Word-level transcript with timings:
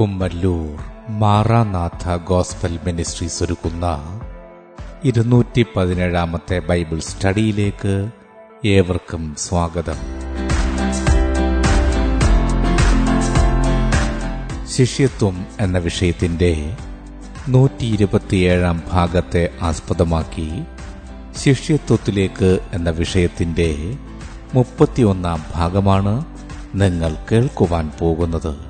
Kummallur 0.00 0.78
Maranatha 1.08 2.16
gospel 2.16 2.78
ministries 2.86 3.44
ഒരുക്കുന്ന 3.44 4.02
ഇരുന്നൂറ്റി 5.04 5.66
പതിനേഴാമത്തെ 5.76 6.58
ബൈബിൾ 6.58 6.98
സ്റ്റഡിയിലേക്ക് 6.98 8.08
ഏവർക്കും 8.64 9.34
സ്വാഗതം. 9.38 9.94
ശിഷ്യത്വം 14.66 15.46
എന്ന 15.60 15.78
വിഷയത്തിന്റെ 15.78 16.76
നൂറ്റി 17.48 17.84
ഇരുപത്തിയേഴാം 17.84 18.82
ഭാഗത്തെ 18.92 19.50
ആസ്പദമാക്കി 19.62 20.62
ശിഷ്യത്വത്തിലേക്ക് 21.36 22.58
എന്ന 22.72 22.90
വിഷയത്തിന്റെ 22.90 23.94
മുപ്പത്തിയൊന്നാം 24.54 25.44
ഭാഗമാണ് 25.54 26.24
നിങ്ങൾ 26.74 27.16
കേൾക്കുവാൻ 27.32 27.90
പോകുന്നത്. 28.00 28.69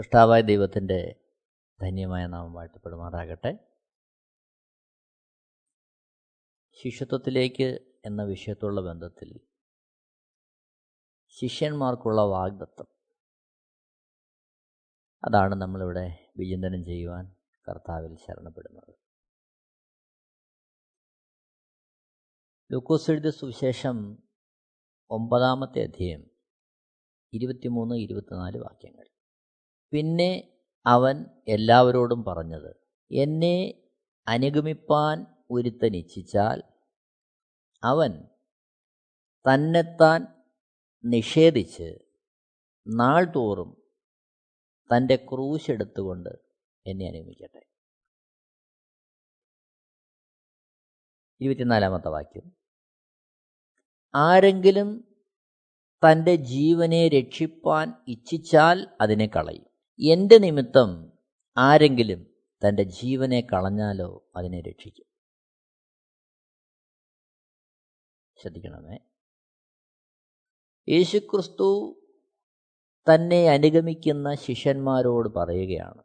സൃഷ്ടാവായ 0.00 0.40
ദൈവത്തിന്റെ 0.40 1.14
ധന്യമായ 1.80 2.26
നാമം 2.26 2.52
വാഴ്ത്തപ്പെടുമാറാകട്ടെ. 2.52 3.58
ശിഷ്യത്വത്തിലേക്ക് 6.72 7.98
എന്ന 8.06 8.22
വിഷയത്തുള്ള 8.22 8.80
ബന്ധത്തിൽ 8.80 9.40
ശിഷ്യന്മാർക്കുള്ള 11.28 12.20
വാഗ്ദത്വം 12.20 12.86
അതാണ് 15.24 15.54
നമ്മളിവിടെ 15.54 16.32
വിചിന്തനം 16.36 16.84
ചെയ്യുവാൻ 16.84 17.36
കർത്താവിൽ 17.68 18.16
ശരണപ്പെടുന്നത്. 18.16 18.94
ലൂക്കോസ് 22.72 23.10
എഴുതിയ 23.10 23.30
സുവിശേഷം 23.30 24.22
ഒമ്പതാമത്തെ 25.10 25.82
അധ്യയം 25.82 26.30
ഇരുപത്തിമൂന്ന് 27.32 27.94
ഇരുപത്തിനാല് 27.94 28.58
വാക്യങ്ങൾ. 28.58 29.09
പിന്നെ 29.90 30.52
അവൻ 30.86 31.24
എല്ലാവരോടും 31.48 32.24
പറഞ്ഞത് 32.24 32.76
എന്നെ 33.12 33.82
അനുഗമിപ്പാൻ 34.28 35.26
ഒരുത്തൻ 35.50 35.96
ഇച്ഛിച്ചാൽ 35.96 36.62
അവൻ 37.84 38.24
തന്നെത്താൻ 39.52 40.26
നിഷേധിച്ച് 41.04 41.98
നാൾ 42.88 43.24
തോറും 43.24 43.76
തന്റെ 44.96 45.16
ക്രൂശ് 45.16 45.70
എടുത്തുകൊണ്ട് 45.70 46.28
എന്നെ 46.86 47.08
അനുഗമിക്കട്ടെ. 47.08 47.62
ഇരുപത്തിനാലാമത്തെ 51.40 52.08
വാക്യം. 52.08 52.56
ആരെങ്കിലും 54.14 55.20
തന്റെ 56.02 56.34
ജീവനെ 56.36 57.08
രക്ഷിപ്പാൻ 57.08 57.94
ഇച്ഛിച്ചാൽ 58.08 58.86
അതിനെ 59.00 59.26
കളയും. 59.26 59.69
എന്റെ 60.02 60.38
നിമിത്തം 60.38 61.12
ആരെങ്കിലും 61.56 62.26
തന്റെ 62.68 62.82
ജീവനെ 62.82 63.40
കളഞ്ഞാലോ 63.40 64.24
അതിനെ 64.36 64.60
രക്ഷിക്കും. 64.60 65.04
ശ്രദ്ധിക്കണമേ. 68.40 68.98
യേശുക്രിസ്തു 70.88 71.96
തന്നെ 73.14 73.48
അനുഗമിക്കുന്ന 73.48 74.34
ശിഷ്യന്മാരോട് 74.34 75.28
പറയുകയാണ്. 75.28 76.02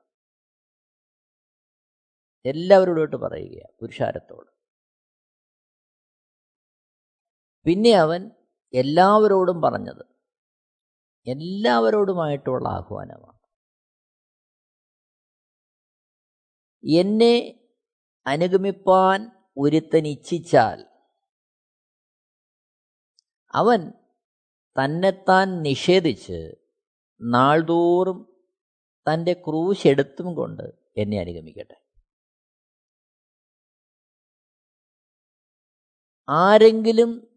എല്ലാവരോടോട്ട് 2.45 3.15
പറയുകയാണ് 3.15 3.79
പുരുഷാരത്തോട്. 3.81 4.49
പിന്നെ 7.65 7.91
അവൻ 7.91 8.31
എല്ലാവരോടും 8.73 9.61
പറഞ്ഞത് 9.61 10.05
എല്ലാവരോടുമായിട്ടുള്ള 11.27 12.69
ആഹ്വാനമാണ്. 12.69 13.34
എന്നെ 16.85 17.59
അനുഗമിപ്പാൻ 18.27 19.31
ഒരുത്തൻ 19.57 20.07
ഇച്ഛിച്ചാൽ 20.07 20.85
അവൻ 23.53 23.91
തന്നെത്താൻ 24.79 25.61
നിഷേധിച്ച് 25.61 26.55
നാൾതോറും 27.21 28.35
തന്റെ 29.11 29.33
ക്രൂശ് 29.33 29.87
എടുത്തും 29.87 30.35
കൊണ്ട് 30.35 30.63
എന്നെ 30.97 31.19
അനുഗമിക്കട്ടെ. 31.19 31.75
ആരെങ്കിലും 36.29 37.27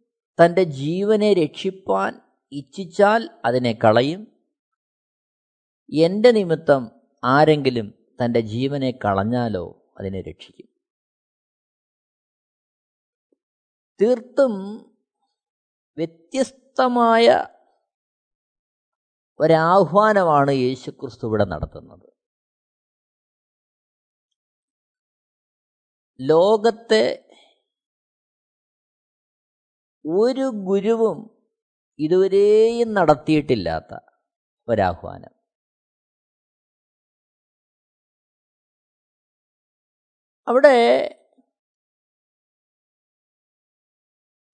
തന്റെ 0.43 0.63
ജീവനെ 0.63 1.33
രക്ഷിപ്പാൻ 1.33 2.21
ഇച്ഛിച്ചാൽ 2.53 3.31
അതിനെ 3.45 3.73
കളയും. 3.73 4.39
എന്റെ 5.93 6.31
നിമിത്തം 6.31 6.91
ആരെങ്കിലും 7.25 7.98
തന്റെ 8.25 8.41
ജീവനെ 8.41 8.91
കളഞ്ഞാലോ 9.05 9.95
അതിനെ 9.99 10.21
രക്ഷിക്കും. 10.23 10.69
തീർത്തും 14.01 14.55
വ്യത്യസ്തമായ 15.99 17.47
ഒരാഹ്വാനമാണ് 19.41 20.51
യേശുക്രിസ്തു 20.51 21.27
ഇവിടെ 21.27 21.45
നടത്തുന്നത്. 21.45 22.13
ലോകത്തെ 26.21 27.25
ഒരു 30.07 30.51
ഗുരുവും 30.55 31.47
ഇതുവരെയും 31.99 32.95
നടത്തിയിട്ടില്ലാത്ത 32.95 33.99
ഒരാഹ്വാനം. 34.69 35.38
അവിടെ 40.49 40.77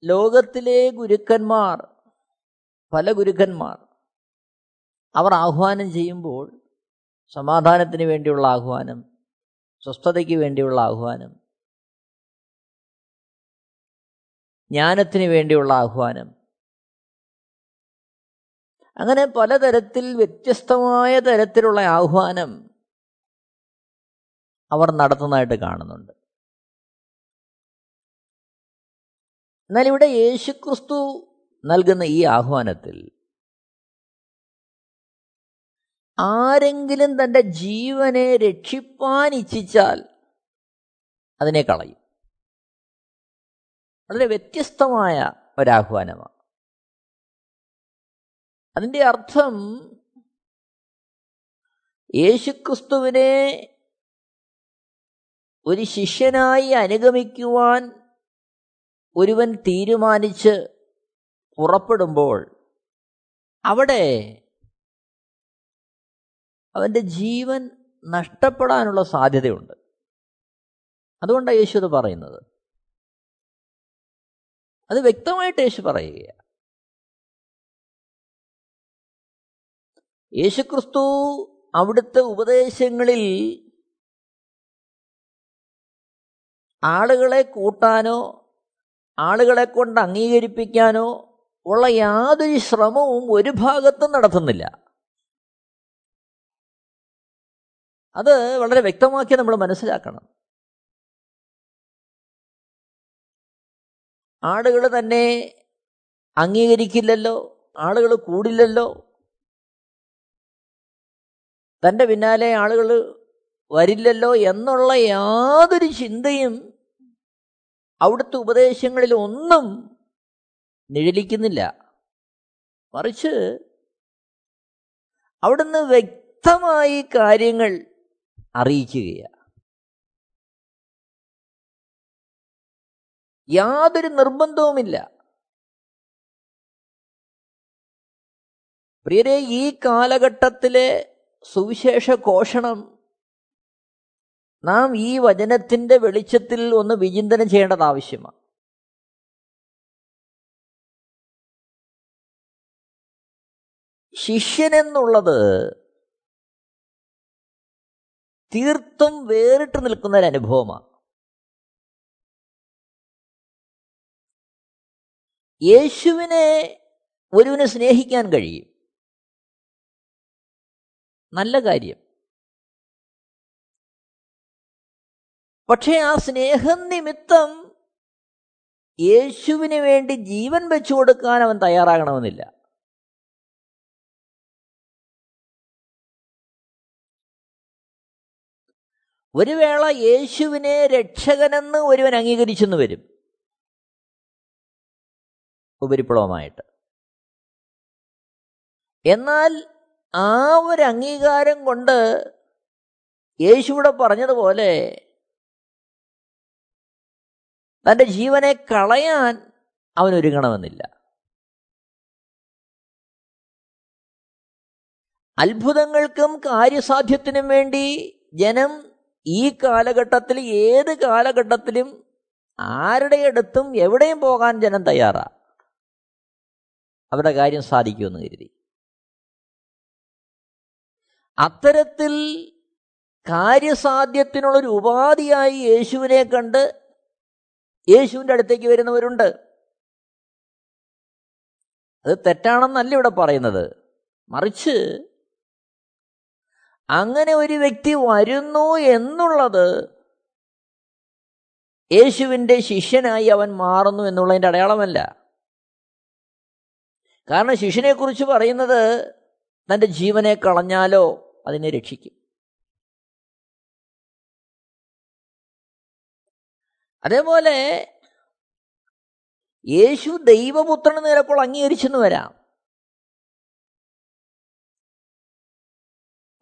ലോകത്തിലെ 0.03 0.91
ഗുരുക്കന്മാർ 0.91 1.89
പല 2.93 3.13
ഗുരുക്കന്മാർ 3.13 3.79
അവർ 5.15 5.35
ആഹ്വാനം 5.35 5.93
ചെയ്യുമ്പോൾ 5.93 6.61
സമാധാനത്തിന് 7.29 8.03
വേണ്ടിയുള്ള 8.03 8.47
ആഹ്വാനം 8.47 9.05
സ്വസ്ഥതയ്ക്ക് 9.83 10.37
വേണ്ടിയുള്ള 10.37 10.81
ആഹ്വാനം 10.81 11.45
ജ്ഞാനത്തിന് 14.71 15.25
വേണ്ടിയുള്ള 15.25 15.73
ആഹ്വാനം. 15.73 16.35
അങ്ങനെ 18.97 19.27
പലതരത്തിൽ 19.27 20.17
വ്യത്യസ്തമായ 20.17 21.21
തരത്തിലുള്ള 21.21 21.81
ആഹ്വാനം 21.81 22.71
അവർ 24.73 24.91
നടത്തുന്നതായിട്ട് 24.91 25.55
കാണുന്നുണ്ട്. 25.55 26.13
എന്നാൽ 29.71 29.87
ഇവിടെ 29.87 30.05
യേശുക്രിസ്തു 30.05 31.31
നൽകുന്ന 31.65 32.03
ഈ 32.03 32.25
ആഹ്വാനത്തിൽ 32.25 33.11
ആരെങ്കിലും 36.19 37.25
തന്റെ 37.25 37.41
ജീവനെ 37.41 38.37
രക്ഷിപ്പാൻ 38.37 39.35
ഇച്ഛിച്ചാൽ 39.35 40.09
അതിനെ 41.41 41.63
കളയും. 41.63 41.97
വളരെ 44.11 44.27
വ്യത്യസ്തമായ 44.27 45.33
ഒരാഹ്വാനമാണ്. 45.59 46.45
അതിന്റെ 48.77 49.05
അർത്ഥം 49.05 49.55
യേശുക്രിസ്തുവിനെ 52.15 53.71
ഒരു 55.67 55.83
ശിഷ്യനായി 55.83 56.71
അനുഗമിക്കുവാൻ 56.71 58.05
ഒരുവൻ 59.17 59.55
തീരുമാനിച്ച് 59.55 60.69
പുറപ്പെടുമ്പോൾ 61.59 62.69
അവിടെ 63.65 64.31
അവന്റെ 66.77 67.01
ജീവൻ 67.01 67.71
നഷ്ടപ്പെടാനുള്ള 68.05 69.03
സാധ്യതയുണ്ട്. 69.03 69.73
അതുകൊണ്ടാണ് 71.23 71.57
യേശു 71.57 71.79
അത് 71.79 71.87
പറയുന്നത്. 71.87 72.43
അത് 74.91 75.01
വ്യക്തമായിട്ട് 75.01 75.61
യേശു 75.61 75.83
പറയുകയാണ്. 75.83 76.45
യേശുക്രിസ്തു 80.37 81.01
അവിടുത്തെ 81.75 82.21
ഉപദേശങ്ങളിൽ 82.21 83.64
ആളുകളെ 86.85 87.43
കൂട്ടാനോ 87.43 88.41
ആളുകളെ 89.19 89.65
കൊണ്ട് 89.65 90.01
അംഗീകരിപ്പിക്കാനോ 90.01 91.31
ഉള്ള 91.67 91.87
യാതൊരു 91.87 92.59
ശ്രമവും 92.59 93.33
ഒരു 93.33 93.51
ഭാഗത്തും 93.51 94.13
നടത്തുന്നില്ല. 94.13 94.65
അത് 98.17 98.59
വളരെ 98.59 98.81
വ്യക്തമാക്കി 98.81 99.35
നമ്മൾ 99.35 99.57
മനസ്സിലാക്കണം. 99.57 100.29
ആളുകൾ 104.43 104.99
തന്നെ 104.99 105.55
അംഗീകരിക്കില്ലല്ലോ 106.37 107.59
ആളുകൾ 107.79 108.15
കൂടില്ലല്ലോ. 108.15 109.11
തന്റെ 111.89 112.05
പിന്നാലെ 112.05 112.55
ആളുകൾ 112.55 113.21
വരില്ലല്ലോ 113.73 114.35
എന്നുള്ള 114.35 114.93
യാതൊരു 114.93 115.87
ചിന്തയും 115.87 116.74
അവിടുത്തെ 118.05 118.37
ഉപദേശങ്ങളിൽ 118.37 119.15
ഒന്നും 119.15 119.67
നിഴലിക്കുന്നില്ല. 120.91 121.61
മറിച്ച് 122.95 123.33
അവിടുന്ന് 125.43 125.79
വ്യക്തമായി 125.79 127.03
കാര്യങ്ങൾ 127.17 127.73
അറിയിക്കുകയാണ് 128.57 129.31
യാതൊരു 133.49 134.09
നിർബന്ധവുമില്ല. 134.09 134.97
പ്രിയരെ 139.07 139.37
ഈ 139.39 139.79
കാലഘട്ടത്തിലെ 139.85 140.89
സുവിശേഷ 141.45 142.11
ഘോഷണം 142.11 142.94
നാം 144.65 144.97
ഈ 144.97 145.19
വചനത്തിന്റെ 145.19 145.97
വെളിച്ചത്തിൽ 145.97 146.75
ഒന്ന് 146.75 146.95
വിചിന്തനം 146.95 147.49
ചെയ്യേണ്ടത് 147.49 147.83
ആവശ്യമാണ്. 147.83 148.45
ശിഷ്യനെന്നുള്ളത് 154.17 155.75
തീർത്തും 158.55 159.27
വേറിട്ട് 159.27 159.85
നിൽക്കുന്ന 159.85 160.19
ഒരു 160.19 160.27
അനുഭവമാണ്. 160.27 160.95
യേശുവിനെ 165.63 166.81
ഒരുവിനെ 167.35 167.67
സ്നേഹിക്കാൻ 167.67 168.33
കഴിയും. 168.33 168.67
നല്ല 171.33 171.59
കാര്യം. 171.59 172.04
പക്ഷേ 175.69 175.99
ആ 175.99 176.15
സ്നേഹം 176.15 176.89
നിമിത്തം 176.89 177.77
യേശുവിന് 179.01 179.75
വേണ്ടി 179.75 180.13
ജീവൻ 180.13 180.69
വെച്ചു 180.69 180.95
കൊടുക്കാൻ 180.95 181.43
അവൻ 181.43 181.59
തയ്യാറാകണമെന്നില്ല. 181.59 182.53
ഒരു 189.35 189.51
വേള 189.51 189.85
യേശുവിനെ 189.85 190.87
രക്ഷകനെന്ന് 190.87 191.79
ഒരുവൻ 191.79 192.17
അംഗീകരിച്ചെന്ന് 192.17 192.77
വരും. 192.77 193.09
ഉപരിപ്ലവമായിട്ട്. 195.83 196.63
എന്നാൽ 199.07 199.65
ആ 200.15 200.57
ഒരു 200.57 200.83
അംഗീകാരം 200.83 201.65
കൊണ്ട് 201.65 202.25
യേശുവിടെ 203.41 203.91
പറഞ്ഞതുപോലെ 203.91 205.01
തന്റെ 207.87 208.05
ജീവനെ 208.05 208.53
കളയാൻ 208.53 209.53
അവൻ 209.99 210.15
ഒരുങ്ങണമെന്നില്ല 210.15 210.83
അത്ഭുതങ്ങൾക്കും 215.39 216.41
കാര്യസാധ്യത്തിനും 216.47 217.49
വേണ്ടി 217.49 217.85
ജനം 218.35 218.95
ഈ 219.27 219.59
കാലഘട്ടത്തിൽ 219.65 220.41
ഏത് 220.41 220.99
കാലഘട്ടത്തിലും 220.99 222.05
ആരുടെ 222.61 223.17
അടുത്തും 223.17 223.77
എവിടെയും 223.77 224.21
പോകാൻ 224.21 224.61
ജനം 224.61 224.83
തയ്യാറാ. 224.83 225.25
അവരുടെ 227.13 227.33
കാര്യം 227.33 227.63
സാധിക്കുമെന്ന് 227.63 228.21
കരുതി. 228.21 228.49
അത്തരത്തിൽ 231.39 232.13
കാര്യസാധ്യത്തിനുള്ളൊരു 233.31 234.67
ഉപാധിയായി 234.67 235.55
യേശുവിനെ 235.55 236.23
കണ്ട് 236.23 236.84
യേശുവിന്റെ 237.89 238.33
അടുത്തേക്ക് 238.33 238.69
വരുന്നവരുണ്ട്. 238.69 239.55
അത് 242.07 242.19
തെറ്റാണെന്നല്ല 242.27 242.95
ഇവിടെ 242.95 243.09
പറയുന്നത്. 243.09 243.77
മറിച്ച് 244.29 245.09
അങ്ങനെ 246.91 247.35
ഒരു 247.35 247.53
വ്യക്തി 247.53 247.95
വരുന്നു 247.95 248.77
എന്നുള്ളത് 248.77 249.95
യേശുവിന്റെ 251.93 252.61
ശിഷ്യനായി 252.61 253.25
അവൻ 253.25 253.57
മാറുന്നു 253.57 254.03
എന്നുള്ളതിന്റെ 254.03 254.49
അടയാളമല്ല. 254.49 255.29
കാരണം 257.31 257.57
ശിഷ്യനെക്കുറിച്ച് 257.57 258.25
പറയുന്നത് 258.25 259.15
തന്റെ 259.75 259.87
ജീവനെ 259.87 260.35
കളഞ്ഞാലോ 260.35 261.35
അതിനെ 261.47 261.71
രക്ഷിക്കും. 261.71 262.24
അതേപോലെ 267.05 267.87
യേശു 269.67 270.19
ദൈവപുത്രൻ 270.25 271.05
ചിലപ്പോൾ 271.05 271.41
അംഗീകരിച്ചെന്ന് 271.41 271.99
വരാം. 271.99 272.45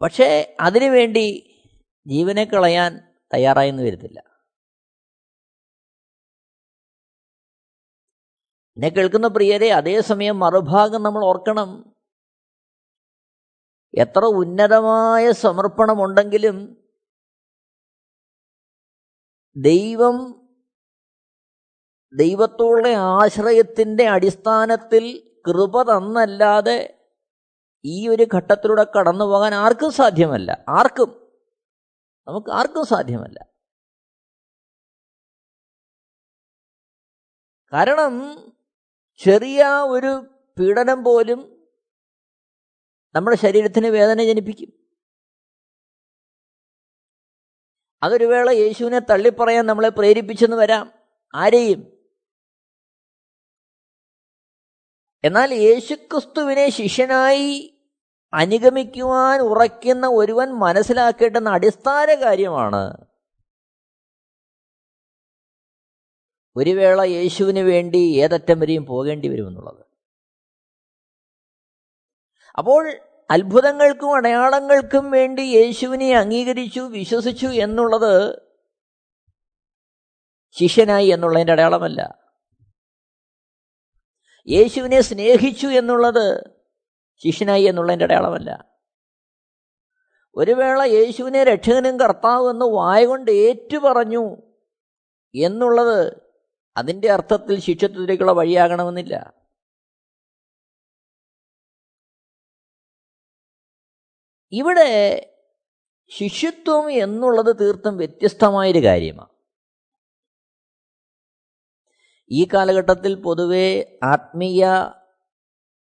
പക്ഷേ 0.02 0.56
അതിനു 0.60 0.84
വേണ്ടി 0.84 1.48
ജീവനെ 2.06 2.44
കളയാൻ 2.44 3.16
തയ്യാറായെന്ന് 3.34 3.82
വരുന്നില്ല 3.82 4.32
എന്നെ 8.76 8.88
കേൾക്കുന്ന 8.88 9.28
പ്രിയരെ 9.28 9.70
അതേസമയം 9.70 10.38
മറുഭാഗം 10.38 11.02
നമ്മൾ 11.02 11.24
ഓർക്കണം. 11.24 11.94
എത്ര 13.94 14.20
ഉന്നതമായ 14.24 15.32
സമർപ്പണമുണ്ടെങ്കിലും 15.32 16.88
ദൈവം 19.56 20.41
ദൈവത്തോടുള്ള 22.14 22.88
ആശ്രയത്തിന്റെ 22.88 24.06
അടിസ്ഥാനത്തിൽ 24.06 25.32
കൃപ 25.48 25.82
തന്നല്ലാതെ 25.82 27.08
ഈ 27.84 28.08
ഒരു 28.08 28.26
ഘട്ടത്തിലൂടെ 28.34 28.86
കടന്നു 28.98 29.24
പോകാൻ 29.24 29.54
ആർക്കും 29.54 29.92
സാധ്യമല്ല. 29.92 30.64
ആർക്കും. 30.68 31.32
നമുക്ക് 32.28 32.50
ആർക്കും 32.50 32.86
സാധ്യമല്ല. 32.86 33.46
കാരണം 37.72 38.44
ചെറിയ 39.16 39.64
ഒരു 39.66 40.26
പീഡനം 40.58 41.04
പോലും 41.04 41.68
നമ്മുടെ 43.14 43.36
ശരീരത്തിന് 43.36 43.86
വേദന 43.86 44.22
ജനിപ്പിക്കും. 44.22 44.72
അതൊരു 48.02 48.24
വേള 48.24 48.50
യേശുവിനെ 48.50 48.98
തള്ളിപ്പറയാൻ 48.98 49.66
നമ്മളെ 49.66 49.88
പ്രേരിപ്പിച്ചെന്ന് 49.88 50.56
വരാം. 50.56 50.92
ആരെയും 51.34 51.91
എന്നാൽ 55.24 55.54
യേശുക്രിസ്തുവിനെ 55.54 56.70
ശിഷ്യനായി 56.70 57.78
അനുഗമിക്കുവാൻ 58.34 59.40
ഉറയ്ക്കുന്ന 59.40 60.06
ഒരുവൻ 60.06 60.48
മനസ്സിലാക്കേണ്ടുന്ന 60.48 61.48
അടിസ്ഥാന 61.48 62.14
കാര്യമാണ്. 62.14 63.06
ഒരു 66.56 66.70
വേള 66.70 67.02
യേശുവിന് 67.02 67.58
വേണ്ടി 67.58 67.96
ഏതറ്റം 67.96 68.60
വരെയും 68.60 68.86
പോകേണ്ടി 68.86 69.28
വരുമെന്നുള്ളത്. 69.28 69.86
അപ്പോൾ 72.58 72.92
അത്ഭുതങ്ങൾക്കും 73.30 74.14
അടയാളങ്ങൾക്കും 74.14 75.10
വേണ്ടി 75.10 75.40
യേശുവിനെ 75.40 76.16
അംഗീകരിച്ചു 76.16 76.80
വിശ്വസിച്ചു 76.80 77.46
എന്നുള്ളത് 77.46 78.42
ശിഷ്യനായി 80.50 81.08
എന്നുള്ളതിന്റെ 81.08 81.52
അടയാളമല്ല. 81.52 82.21
യേശുവിനെ 84.48 85.00
സ്നേഹിച്ചു 85.00 85.66
എന്നുള്ളത് 85.66 86.44
ശിഷ്യനായി 87.16 87.62
എന്നുള്ളതിന്റെ 87.62 88.04
അടയാളമല്ല. 88.04 88.72
ഒരു 90.34 90.52
വേള 90.52 90.82
യേശുവിനെ 90.82 91.44
രക്ഷകനും 91.44 92.00
കർത്താവ് 92.00 92.50
എന്ന് 92.50 92.64
വായകൊണ്ട് 92.64 93.30
ഏറ്റുപറഞ്ഞു 93.30 94.36
എന്നുള്ളത് 95.34 96.22
അതിന്റെ 96.76 97.10
അർത്ഥത്തിൽ 97.10 97.60
ശിക്ഷത്തിലേക്കുള്ള 97.60 98.32
വഴിയാകണമെന്നില്ല. 98.32 99.34
ഇവിടെ 104.52 105.28
ശിഷ്യത്വം 106.08 106.92
എന്നുള്ളത് 106.92 107.56
തീർത്തും 107.60 107.96
വ്യത്യസ്തമായൊരു 107.96 108.78
കാര്യമാണ്. 108.78 109.31
ഈ 112.32 112.48
കാലഘട്ടത്തിൽ 112.54 113.22
പൊതുവെ 113.22 113.98
ആത്മീയ 114.02 114.66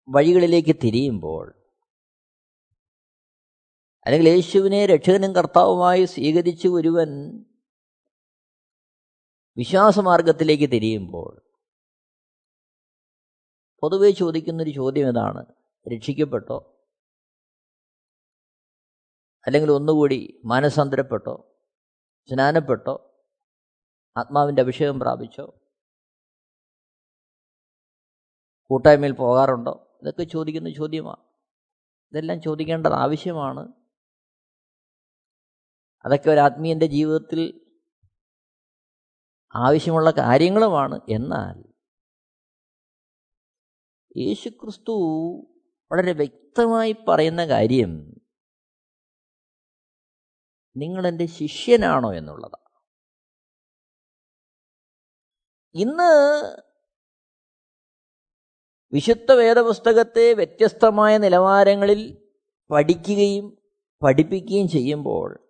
വഴികളിലേക്ക് 0.09 0.77
തിരിയുമ്പോൾ 0.77 1.55
അല്ലെങ്കിൽ 4.07 4.29
യേശുവിനെ 4.29 4.87
രക്ഷകനും 4.87 5.35
കർത്താവുമായി 5.35 6.05
സ്വീകരിച്ച് 6.05 6.69
ഒരുവൻ 6.69 7.09
വിശ്വാസമാർഗത്തിലേക്ക് 9.57 10.73
തിരിയുമ്പോൾ 10.73 11.43
പൊതുവെ 13.81 14.11
ചോദിക്കുന്നൊരു 14.11 14.71
ചോദ്യം 14.71 15.09
ഇതാണ് 15.09 15.47
രക്ഷിക്കപ്പെട്ടോ? 15.95 16.79
അല്ലെങ്കിൽ 19.47 19.71
ഒന്നുകൂടി 19.71 20.43
മാനസാന്തരപ്പെട്ടോ? 20.45 21.57
സ്നാനപ്പെട്ടോ? 22.31 23.23
ആത്മാവിന്റെ 24.17 24.63
അഭിഷേകം 24.63 25.01
പ്രാപിച്ചോ? 25.01 25.64
കൂട്ടായ്മയിൽ 28.71 29.13
പോകാറുണ്ടോ? 29.13 29.99
ഇതൊക്കെ 30.03 30.25
ചോദിക്കുന്ന 30.25 30.71
ചോദ്യമാണ് 30.71 31.23
ഇതെല്ലാം 32.13 32.41
ചോദിക്കേണ്ടത് 32.43 32.93
ആവശ്യമാണ്. 32.93 33.73
അതൊക്കെ 36.05 36.31
ഒരു 36.31 36.41
ആത്മീയന്റെ 36.41 36.87
ജീവിതത്തിൽ 36.87 37.61
ആവശ്യമുള്ള 39.55 40.11
കാര്യങ്ങളുമാണ്. 40.11 41.01
എന്നാൽ 41.09 41.75
യേശുക്രിസ്തു 44.17 44.93
വളരെ 45.93 46.13
വ്യക്തമായി 46.13 46.97
പറയുന്ന 47.09 47.47
കാര്യം 47.47 48.15
നിങ്ങളെന്റെ 50.77 51.27
ശിഷ്യനാണോ 51.27 52.15
എന്നുള്ളതാണ് 52.15 52.65
ഇന്ന് 55.75 56.11
വിശുദ്ധ 58.95 59.33
വേദപുസ്തകത്തെ 59.33 60.35
വ്യത്യസ്തമായ 60.35 61.19
നിലവാരങ്ങളിൽ 61.19 62.19
പഠിക്കുകയും 62.71 63.59
പഠിപ്പിക്കുകയും 64.03 64.69
ചെയ്യുമ്പോൾ 64.69 65.41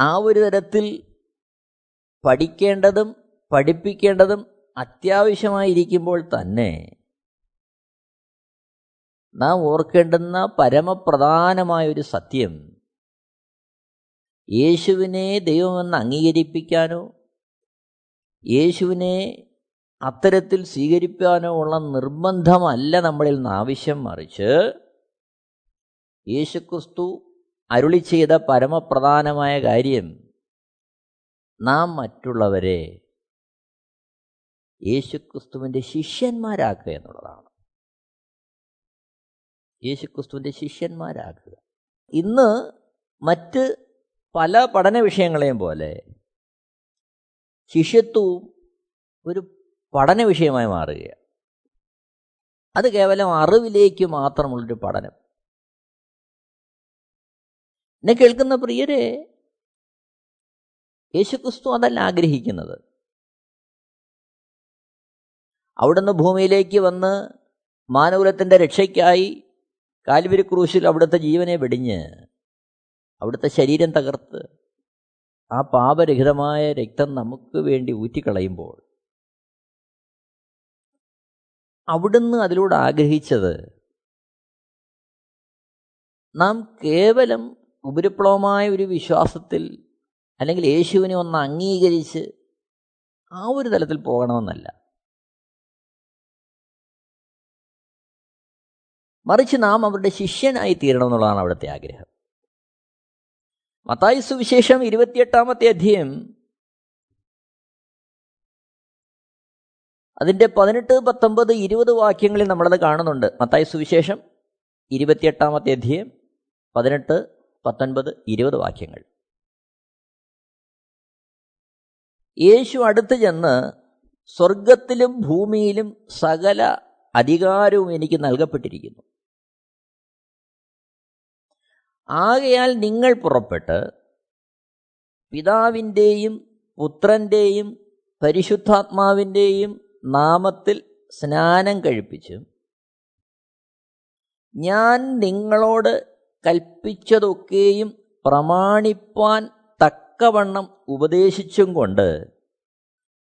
ആ 0.00 0.16
ഒരു 0.16 0.40
തരത്തിൽ 0.40 1.14
പഠിക്കേണ്ടതും 2.24 3.16
പഠിപ്പിക്കേണ്ടതും 3.52 4.46
അത്യാവശ്യമായിരിക്കുമ്പോൾ 4.76 6.28
തന്നെ 6.28 6.96
നാം 9.36 9.62
ഓർക്കേണ്ടുന്ന 9.62 10.54
പരമപ്രധാനമായൊരു 10.58 12.00
സത്യം 12.00 12.52
യേശുവിനെ 14.48 15.38
ദൈവമെന്ന് 15.38 15.96
അംഗീകരിപ്പിക്കാനോ 15.96 17.12
യേശുവിനെ 18.44 19.45
അത്തരത്തിൽ 20.02 20.64
സ്വീകരിക്കാനോ 20.64 21.60
ഉള്ള 21.60 21.78
നിർബന്ധമല്ല 21.78 23.00
നമ്മളിൽ 23.00 23.34
നിന്ന് 23.34 23.50
ആവശ്യം 23.50 24.04
മറിച്ച് 24.04 24.72
യേശുക്രിസ്തു 26.28 27.34
അരുളി 27.70 27.96
ചെയ്ത 27.96 28.28
പരമപ്രധാനമായ 28.28 29.60
കാര്യം 29.60 30.34
നാം 31.62 31.96
മറ്റുള്ളവരെ 31.96 33.00
യേശുക്രിസ്തുവിന്റെ 34.82 35.80
ശിഷ്യന്മാരാക്കുക 35.80 36.92
എന്നുള്ളതാണ്. 36.92 37.48
യേശുക്രിസ്തുവിന്റെ 39.84 40.50
ശിഷ്യന്മാരാക്കുക. 40.50 41.52
ഇന്ന് 42.12 42.72
മറ്റ് 43.24 43.76
പല 44.34 44.64
പഠന 44.64 45.00
വിഷയങ്ങളെയും 45.00 45.58
പോലെ 45.58 46.02
ശിഷ്യത്വവും 47.68 48.54
ഒരു 49.26 49.55
പഠന 49.94 50.22
വിഷയമായി 50.22 50.66
മാറുകയാണ്. 50.66 51.26
അത് 52.76 52.92
കേവലം 52.92 53.34
അറിവിലേക്ക് 53.34 54.06
മാത്രമുള്ളൊരു 54.06 54.74
പഠനം. 54.74 55.12
എന്നെ 58.00 58.12
കേൾക്കുന്ന 58.12 58.54
പ്രിയരെ 58.54 59.34
യേശുക്രിസ്തു 61.14 61.74
അതല്ല 61.74 62.00
ആഗ്രഹിക്കുന്നത്. 62.00 62.78
അവിടുന്ന് 65.78 66.12
ഭൂമിയിലേക്ക് 66.12 66.78
വന്ന് 66.78 67.28
മാനകുലത്തിന്റെ 67.90 68.56
രക്ഷയ്ക്കായി 68.56 69.42
കാൽവരി 70.08 70.42
ക്രൂശിൽ 70.42 70.86
അവിടുത്തെ 70.86 71.16
ജീവനെ 71.16 71.56
വെടിഞ്ഞ് 71.56 72.26
അവിടുത്തെ 73.22 73.48
ശരീരം 73.48 73.90
തകർത്ത് 73.90 74.46
ആ 75.52 75.60
പാപരഹിതമായ 75.60 76.72
രക്തം 76.72 77.14
നമുക്ക് 77.14 77.58
വേണ്ടി 77.58 77.92
ഊറ്റിക്കളയുമ്പോൾ 77.92 78.85
അവിടുന്ന് 81.88 82.38
അതിലൂടെ 82.38 82.76
ആഗ്രഹിച്ചത്. 82.76 83.82
നാം 86.36 86.78
കേവലം 86.84 87.56
ഉപരിപ്ലവമായ 87.84 88.68
ഒരു 88.68 88.82
വിശ്വാസത്തിൽ 88.82 89.88
അല്ലെങ്കിൽ 90.40 90.66
യേശുവിനെ 90.66 91.14
ഒന്ന് 91.14 91.38
അംഗീകരിച്ച് 91.38 92.32
ആ 93.32 93.46
ഒരു 93.46 93.68
തലത്തിൽ 93.68 93.96
പോകണമെന്നല്ല. 93.96 94.86
മറിച്ച് 99.26 99.56
നാം 99.58 99.86
അവരുടെ 99.86 100.08
ശിഷ്യനായി 100.08 100.74
തീരണമെന്നുള്ളതാണ് 100.74 101.38
അവിടുത്തെ 101.38 101.66
ആഗ്രഹം. 101.66 102.06
മത്തായി 103.86 104.20
സുവിശേഷം 104.20 104.84
ഇരുപത്തിയെട്ടാമത്തെ 104.84 105.68
അധ്യയം 105.68 106.35
അതിന്റെ 110.22 110.46
പതിനെട്ട് 110.46 110.98
പത്തൊമ്പത് 110.98 111.52
ഇരുപത് 111.52 111.90
വാക്യങ്ങളിൽ 111.90 112.48
നമ്മളത് 112.48 112.80
കാണുന്നുണ്ട്. 112.80 113.32
മത്തായ 113.40 113.64
സുവിശേഷം 113.64 114.22
ഇരുപത്തിയെട്ടാമത്തെ 114.90 115.70
അധ്യയം 115.72 116.10
പതിനെട്ട് 116.76 117.26
പത്തൊൻപത് 117.66 118.24
ഇരുപത് 118.28 118.56
വാക്യങ്ങൾ. 118.56 119.04
യേശു 122.38 122.78
അടുത്ത് 122.78 123.14
ചെന്ന് 123.14 123.72
സ്വർഗത്തിലും 124.26 125.20
ഭൂമിയിലും 125.20 126.06
സകല 126.08 126.78
അധികാരവും 127.14 127.92
എനിക്ക് 127.92 128.24
നൽകപ്പെട്ടിരിക്കുന്നു. 128.24 129.02
ആകയാൽ 132.08 132.72
നിങ്ങൾ 132.72 133.12
പുറപ്പെട്ട് 133.12 133.90
പിതാവിന്റെയും 135.30 136.62
പുത്രന്റെയും 136.78 137.76
പരിശുദ്ധാത്മാവിന്റെയും 138.22 139.85
നാമത്തിൽ 140.06 140.82
സ്നാനം 141.10 141.80
കഴിപ്പിച്ചും. 141.80 142.46
ഞാൻ 144.56 145.18
നിങ്ങളോട് 145.18 146.16
കൽപ്പിച്ചതൊക്കെയും 146.46 148.04
പ്രമാണിപ്പാൻ 148.24 149.50
തക്കവണ്ണം 149.84 150.76
ഉപദേശിച്ചും 150.88 151.74
കൊണ്ട് 151.74 152.26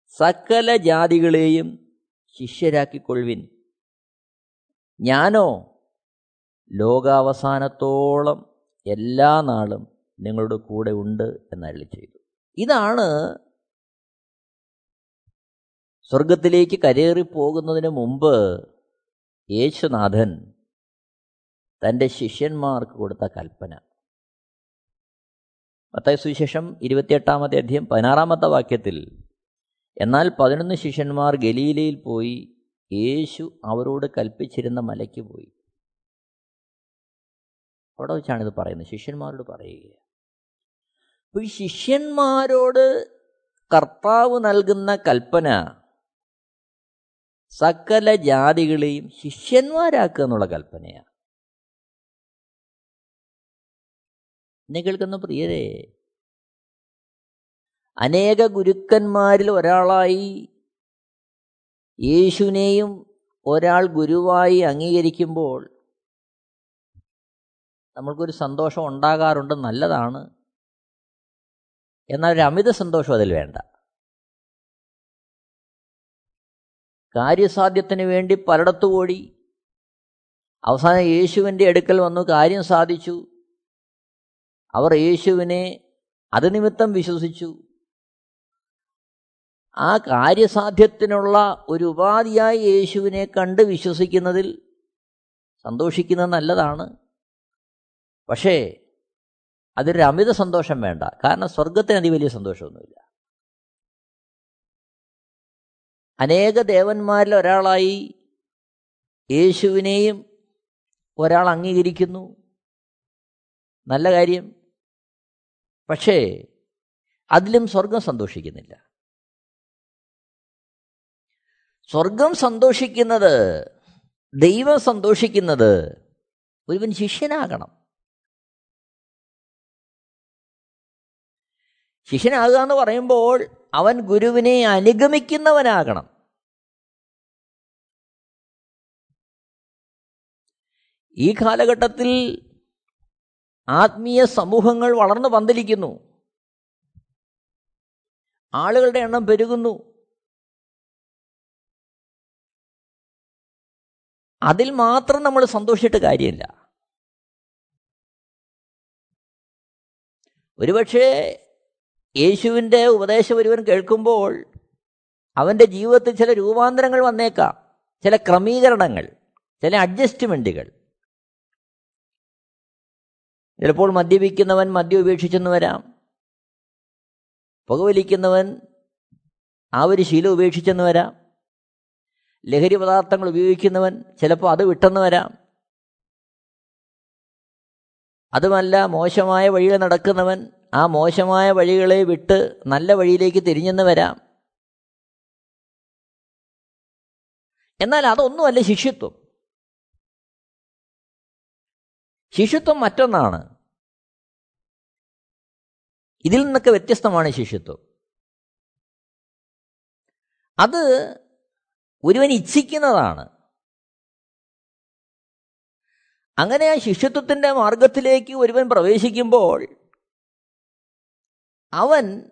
സകല 0.08 0.76
ജാതികളെയും 0.76 1.96
ശിഷ്യരാക്കിക്കൊള്ളുവിൻ. 2.38 3.48
ഞാനോ 5.00 5.78
ലോകാവസാനത്തോളം 6.72 8.54
എല്ലാ 8.86 9.40
നാളും 9.40 9.88
നിങ്ങളുടെ 10.20 10.56
കൂടെ 10.56 10.90
ഉണ്ട് 10.90 11.22
എന്നരളി 11.22 11.84
ചെയ്തു. 11.84 12.18
ഇതാണ് 12.58 13.38
സ്വർഗത്തിലേക്ക് 16.10 16.82
കരേറി 16.82 17.20
പോകുന്നതിന് 17.20 17.88
മുമ്പ് 17.88 18.66
യേശുനാഥൻ 19.50 20.54
തന്റെ 21.82 22.06
ശിഷ്യന്മാർക്ക് 22.06 22.92
കൊടുത്ത 22.92 23.26
കൽപ്പന. 23.26 23.80
മത്തായ 25.94 26.16
സുവിശേഷം 26.16 26.76
ഇരുപത്തിയെട്ടാമത്തെ 26.82 27.56
അധ്യയം 27.56 27.86
പതിനാറാമത്തെ 27.86 28.46
വാക്യത്തിൽ 28.46 29.22
എന്നാൽ 30.00 30.32
പതിനൊന്ന് 30.40 30.74
ശിഷ്യന്മാർ 30.74 31.36
ഗലീലയിൽ 31.36 31.94
പോയി 31.94 32.56
യേശു 32.92 33.60
അവരോട് 33.64 34.06
കൽപ്പിച്ചിരുന്ന 34.18 34.80
മലയ്ക്ക് 34.80 35.20
പോയി. 35.20 35.52
അവിടെ 37.98 38.12
വെച്ചാണ് 38.12 38.46
ഇത് 38.46 38.52
പറയുന്നത്. 38.58 38.86
ശിഷ്യന്മാരോട് 38.86 39.42
പറയുക 39.42 40.08
ഈ 41.42 41.46
ശിഷ്യന്മാരോട് 41.46 43.10
കർത്താവ് 43.74 44.44
നൽകുന്ന 44.44 44.96
കൽപ്പന 44.96 45.78
സകല 47.50 48.14
ജാതികളെയും 48.14 49.10
ശിഷ്യന്മാരാക്കുക 49.10 50.24
എന്നുള്ള 50.24 50.44
കൽപ്പനയാണ്. 50.44 51.08
എന്നെ 54.68 54.80
കേൾക്കുന്ന 54.80 55.16
പ്രിയരെ 55.16 55.94
അനേക 57.98 58.46
ഗുരുക്കന്മാരിൽ 58.46 59.50
ഒരാളായി 59.50 60.48
യേശുവിനെയും 62.00 63.20
ഒരാൾ 63.46 63.86
ഗുരുവായി 63.86 64.58
അംഗീകരിക്കുമ്പോൾ 64.58 65.82
നമ്മൾക്കൊരു 67.96 68.32
സന്തോഷം 68.32 68.86
ഉണ്ടാകാറുണ്ട് 68.86 69.54
നല്ലതാണ്. 69.54 70.30
എന്നാൽ 72.10 72.32
ഒരു 72.32 72.40
അമിത 72.40 72.70
സന്തോഷം 72.70 73.14
അതിൽ 73.14 73.32
വേണ്ട. 73.32 73.56
കാര്യസാധ്യത്തിന് 77.18 78.02
വേണ്ടി 78.02 78.34
പലയിടത്തു 78.34 78.86
ഓടി. 78.86 79.34
അവസാനം 80.64 81.00
യേശുവിന്റെ 81.00 81.68
അടുക്കൽ 81.68 82.00
വന്നു 82.00 82.20
കാര്യം 82.20 82.64
സാധിച്ചു. 82.64 83.26
അവർ 84.74 84.94
യേശുവിനെ 84.94 85.80
അത് 86.34 86.54
നിമിത്തം 86.54 86.92
വിശ്വസിച്ചു. 86.92 87.62
ആ 89.78 89.98
കാര്യസാധ്യത്തിനുള്ള 89.98 91.66
ഒരു 91.68 91.84
ഉപാധിയായി 91.84 92.58
യേശുവിനെ 92.58 93.24
കണ്ട് 93.24 93.62
വിശ്വസിക്കുന്നതിൽ 93.62 94.62
സന്തോഷിക്കുന്നത് 95.62 96.26
നല്ലതാണ്. 96.26 96.96
പക്ഷേ 98.28 98.80
അതൊരു 99.78 100.02
അമിത 100.02 100.30
സന്തോഷം 100.30 100.80
വേണ്ട. 100.80 101.02
കാരണം 101.02 101.48
സ്വർഗത്തിന് 101.48 101.96
അതി 101.96 102.08
വലിയ 102.08 102.28
സന്തോഷമൊന്നുമില്ല. 102.28 103.07
അനേക 106.20 106.62
ദേവന്മാരിൽ 106.62 107.34
ഒരാളായി 107.34 108.14
യേശുവിനെയും 109.30 110.24
ഒരാൾ 111.18 111.48
അംഗീകരിക്കുന്നു. 111.48 112.36
നല്ല 113.88 114.12
കാര്യം. 114.12 114.72
പക്ഷേ 115.90 116.46
അതിലും 117.30 117.66
സ്വർഗം 117.66 118.00
സന്തോഷിക്കുന്നില്ല. 118.00 118.90
സ്വർഗം 121.90 122.34
സന്തോഷിക്കുന്നത് 122.34 123.64
ദൈവം 124.34 124.80
സന്തോഷിക്കുന്നത് 124.80 125.98
ഒരുവൻ 126.68 126.92
ശിഷ്യനാകണം. 126.92 127.78
ശിഷ്യനാകുക 132.04 132.56
എന്ന് 132.56 132.74
പറയുമ്പോൾ 132.74 133.57
അവൻ 133.74 134.00
ഗുരുവിനെ 134.00 134.66
അനുഗമിക്കുന്നവനാകണം. 134.66 136.18
ഈ 141.18 141.34
കാലഘട്ടത്തിൽ 141.34 142.10
ആത്മീയ 143.68 144.24
സമൂഹങ്ങൾ 144.24 144.96
വളർന്നു 144.96 145.28
പന്തലിക്കുന്നു 145.28 146.20
ആളുകളുടെ 148.54 148.98
എണ്ണം 148.98 149.26
പെരുകുന്നു. 149.26 150.04
അതിൽ 154.42 154.70
മാത്രം 154.70 155.22
നമ്മൾ 155.22 155.44
സന്തോഷിച്ചിട്ട് 155.44 155.96
കാര്യമില്ല. 155.96 156.68
ഒരുപക്ഷെ 160.58 161.44
യേശുവിന്റെ 162.16 162.86
ഉപദേശം 162.86 163.36
ഒരുവൻ 163.36 163.64
കേൾക്കുമ്പോൾ 163.64 164.44
അവന്റെ 165.36 165.64
ജീവിതത്തിൽ 165.64 166.16
ചില 166.16 166.32
രൂപാന്തരങ്ങൾ 166.32 167.06
വന്നേക്കാം. 167.06 167.68
ചില 168.02 168.16
ക്രമീകരണങ്ങൾ 168.16 169.16
ചില 169.62 169.76
അഡ്ജസ്റ്റ്മെന്റുകൾ. 169.76 170.70
ചിലപ്പോൾ 173.60 173.92
മദ്യപിക്കുന്നവൻ 173.92 174.72
മദ്യം 174.72 175.00
ഉപേക്ഷിച്ചെന്ന് 175.00 175.50
വരാം. 175.50 175.94
പുകവലിക്കുന്നവൻ 177.68 178.60
ആ 179.74 179.82
ഒരു 179.82 180.02
ശീലം 180.02 180.30
ഉപേക്ഷിച്ചെന്ന് 180.30 180.84
വരാം. 180.84 181.16
ലഹരി 182.46 182.74
പദാർത്ഥങ്ങൾ 182.76 183.28
ഉപയോഗിക്കുന്നവൻ 183.28 184.04
ചിലപ്പോൾ 184.20 184.50
അത് 184.50 184.64
വിട്ടെന്ന് 184.64 185.00
വരാം. 185.00 185.38
അതുമല്ല 188.34 188.86
മോശമായ 188.86 189.48
വഴിയിൽ 189.48 189.76
നടക്കുന്നവൻ 189.76 190.46
ആ 190.74 190.86
മോശമായ 190.86 191.50
വഴികളെ 191.50 192.02
വിട്ട് 192.02 192.62
നല്ല 192.66 192.92
വഴിയിലേക്ക് 192.92 193.42
തിരിഞ്ഞെന്ന് 193.42 193.82
വരാം. 193.82 194.20
എന്നാൽ 197.80 198.06
അതൊന്നുമല്ല 198.06 198.60
ശിഷ്യത്വം. 198.60 199.28
ശിഷ്യത്വം 202.30 202.80
മറ്റൊന്നാണ്. 202.80 203.54
ഇതിൽ 206.24 206.44
നിന്നൊക്കെ 206.44 206.70
വ്യത്യസ്തമാണ് 206.70 207.30
ശിഷ്യത്വം. 207.30 207.78
അത് 210.58 211.14
ഒരുവൻ 212.04 212.32
ഇച്ഛിക്കുന്നതാണ്. 212.32 213.28
അങ്ങനെ 216.38 216.66
ആ 216.66 216.78
ശിഷ്യത്വത്തിന്റെ 216.78 217.52
മാർഗത്തിലേക്ക് 217.52 218.32
ഒരുവൻ 218.32 218.68
പ്രവേശിക്കുമ്പോൾ 218.68 219.77
അവൻ 221.72 222.30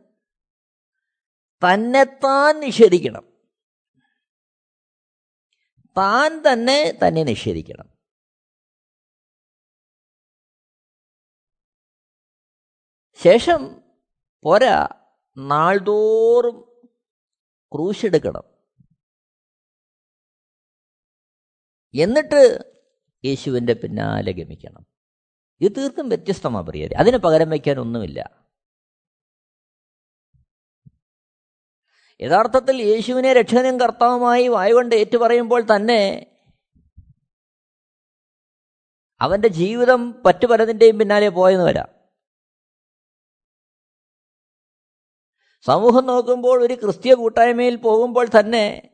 തന്നെത്താൻ 1.64 2.60
നിഷേധിക്കണം. 2.60 3.32
താൻ 5.96 6.42
തന്നെ 6.52 6.98
തന്നെ 7.08 7.24
നിഷേധിക്കണം. 7.24 7.96
ശേഷം 13.22 13.82
പോരാ 14.42 14.88
നാൾതോറും 15.36 16.86
ക്രൂശെടുക്കണം. 17.74 18.42
എന്നിട്ട് 22.00 22.72
യേശുവിന്റെ 23.24 23.72
പിന്നാലെ 23.72 24.32
ഗമിക്കണം. 24.32 24.86
ഇത് 25.60 25.72
തീർത്തും 25.76 26.08
വ്യത്യസ്തമാണ് 26.08 26.66
പ്രിയരെ. 26.66 26.96
അതിന് 26.96 27.16
പകരം 27.16 27.50
വയ്ക്കാൻ 27.50 27.78
ഒന്നുമില്ല. 27.78 28.45
യഥാർത്ഥത്തിൽ 32.20 32.82
യേശുവിനെ 32.82 33.32
രക്ഷകനും 33.32 33.80
കർത്താവുമായി 33.80 34.48
വായുകൊണ്ട് 34.48 34.94
ഏറ്റുപറയുമ്പോൾ 34.94 35.62
തന്നെ 35.62 36.32
അവന്റെ 39.20 39.48
ജീവിതം 39.48 40.22
പറ്റു 40.22 40.46
പലതിന്റെയും 40.46 40.98
പിന്നാലെ 40.98 41.28
പോയെന്ന് 41.28 41.64
വരാം. 41.64 41.88
സമൂഹം 45.60 46.06
നോക്കുമ്പോൾ 46.06 46.64
ഒരു 46.64 46.74
ക്രിസ്തീയ 46.74 47.14
കൂട്ടായ്മയിൽ 47.14 47.76
പോകുമ്പോൾ 47.76 48.26
തന്നെ 48.40 48.90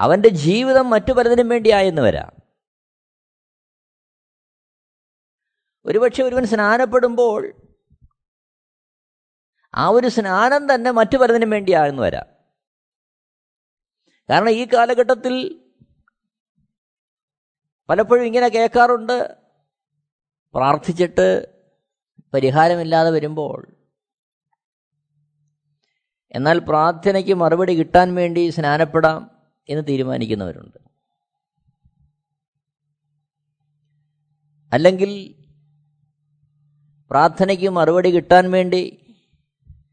അവന്റെ 0.00 0.28
ജീവിതം 0.28 0.90
മറ്റു 0.90 1.12
പലതിനും 1.12 1.48
വേണ്ടിയായെന്ന് 1.48 2.02
വരാം. 2.02 2.36
ഒരുപക്ഷെ 5.84 6.22
ഒരുവൻ 6.22 6.46
സ്നാനപ്പെടുമ്പോൾ 6.46 7.69
ആ 9.74 9.88
ഒരു 9.88 10.08
സ്നാനം 10.08 10.74
തന്നെ 10.74 10.90
മറ്റു 10.90 11.16
പലതിനും 11.16 11.50
വേണ്ടിയാണെന്ന് 11.50 12.02
വരാം. 12.02 12.26
കാരണം 14.30 14.50
ഈ 14.50 14.64
കാലഘട്ടത്തിൽ 14.64 15.64
പലപ്പോഴും 17.88 18.24
ഇങ്ങനെ 18.24 18.48
കേൾക്കാറുണ്ട്. 18.48 19.36
പ്രാർത്ഥിച്ചിട്ട് 20.54 21.48
പരിഹാരമില്ലാതെ 22.34 23.10
വരുമ്പോൾ. 23.10 23.76
എന്നാൽ 26.32 26.58
പ്രാർത്ഥനയ്ക്ക് 26.58 27.34
മറുപടി 27.34 27.74
കിട്ടാൻ 27.74 28.14
വേണ്ടി 28.14 28.48
സ്നാനപ്പെടാം 28.48 29.30
എന്ന് 29.68 29.84
തീരുമാനിക്കുന്നവരുണ്ട്. 29.88 30.78
അല്ലെങ്കിൽ 34.72 35.34
പ്രാർത്ഥനയ്ക്ക് 37.10 37.68
മറുപടി 37.68 38.10
കിട്ടാൻ 38.10 38.50
വേണ്ടി 38.50 38.99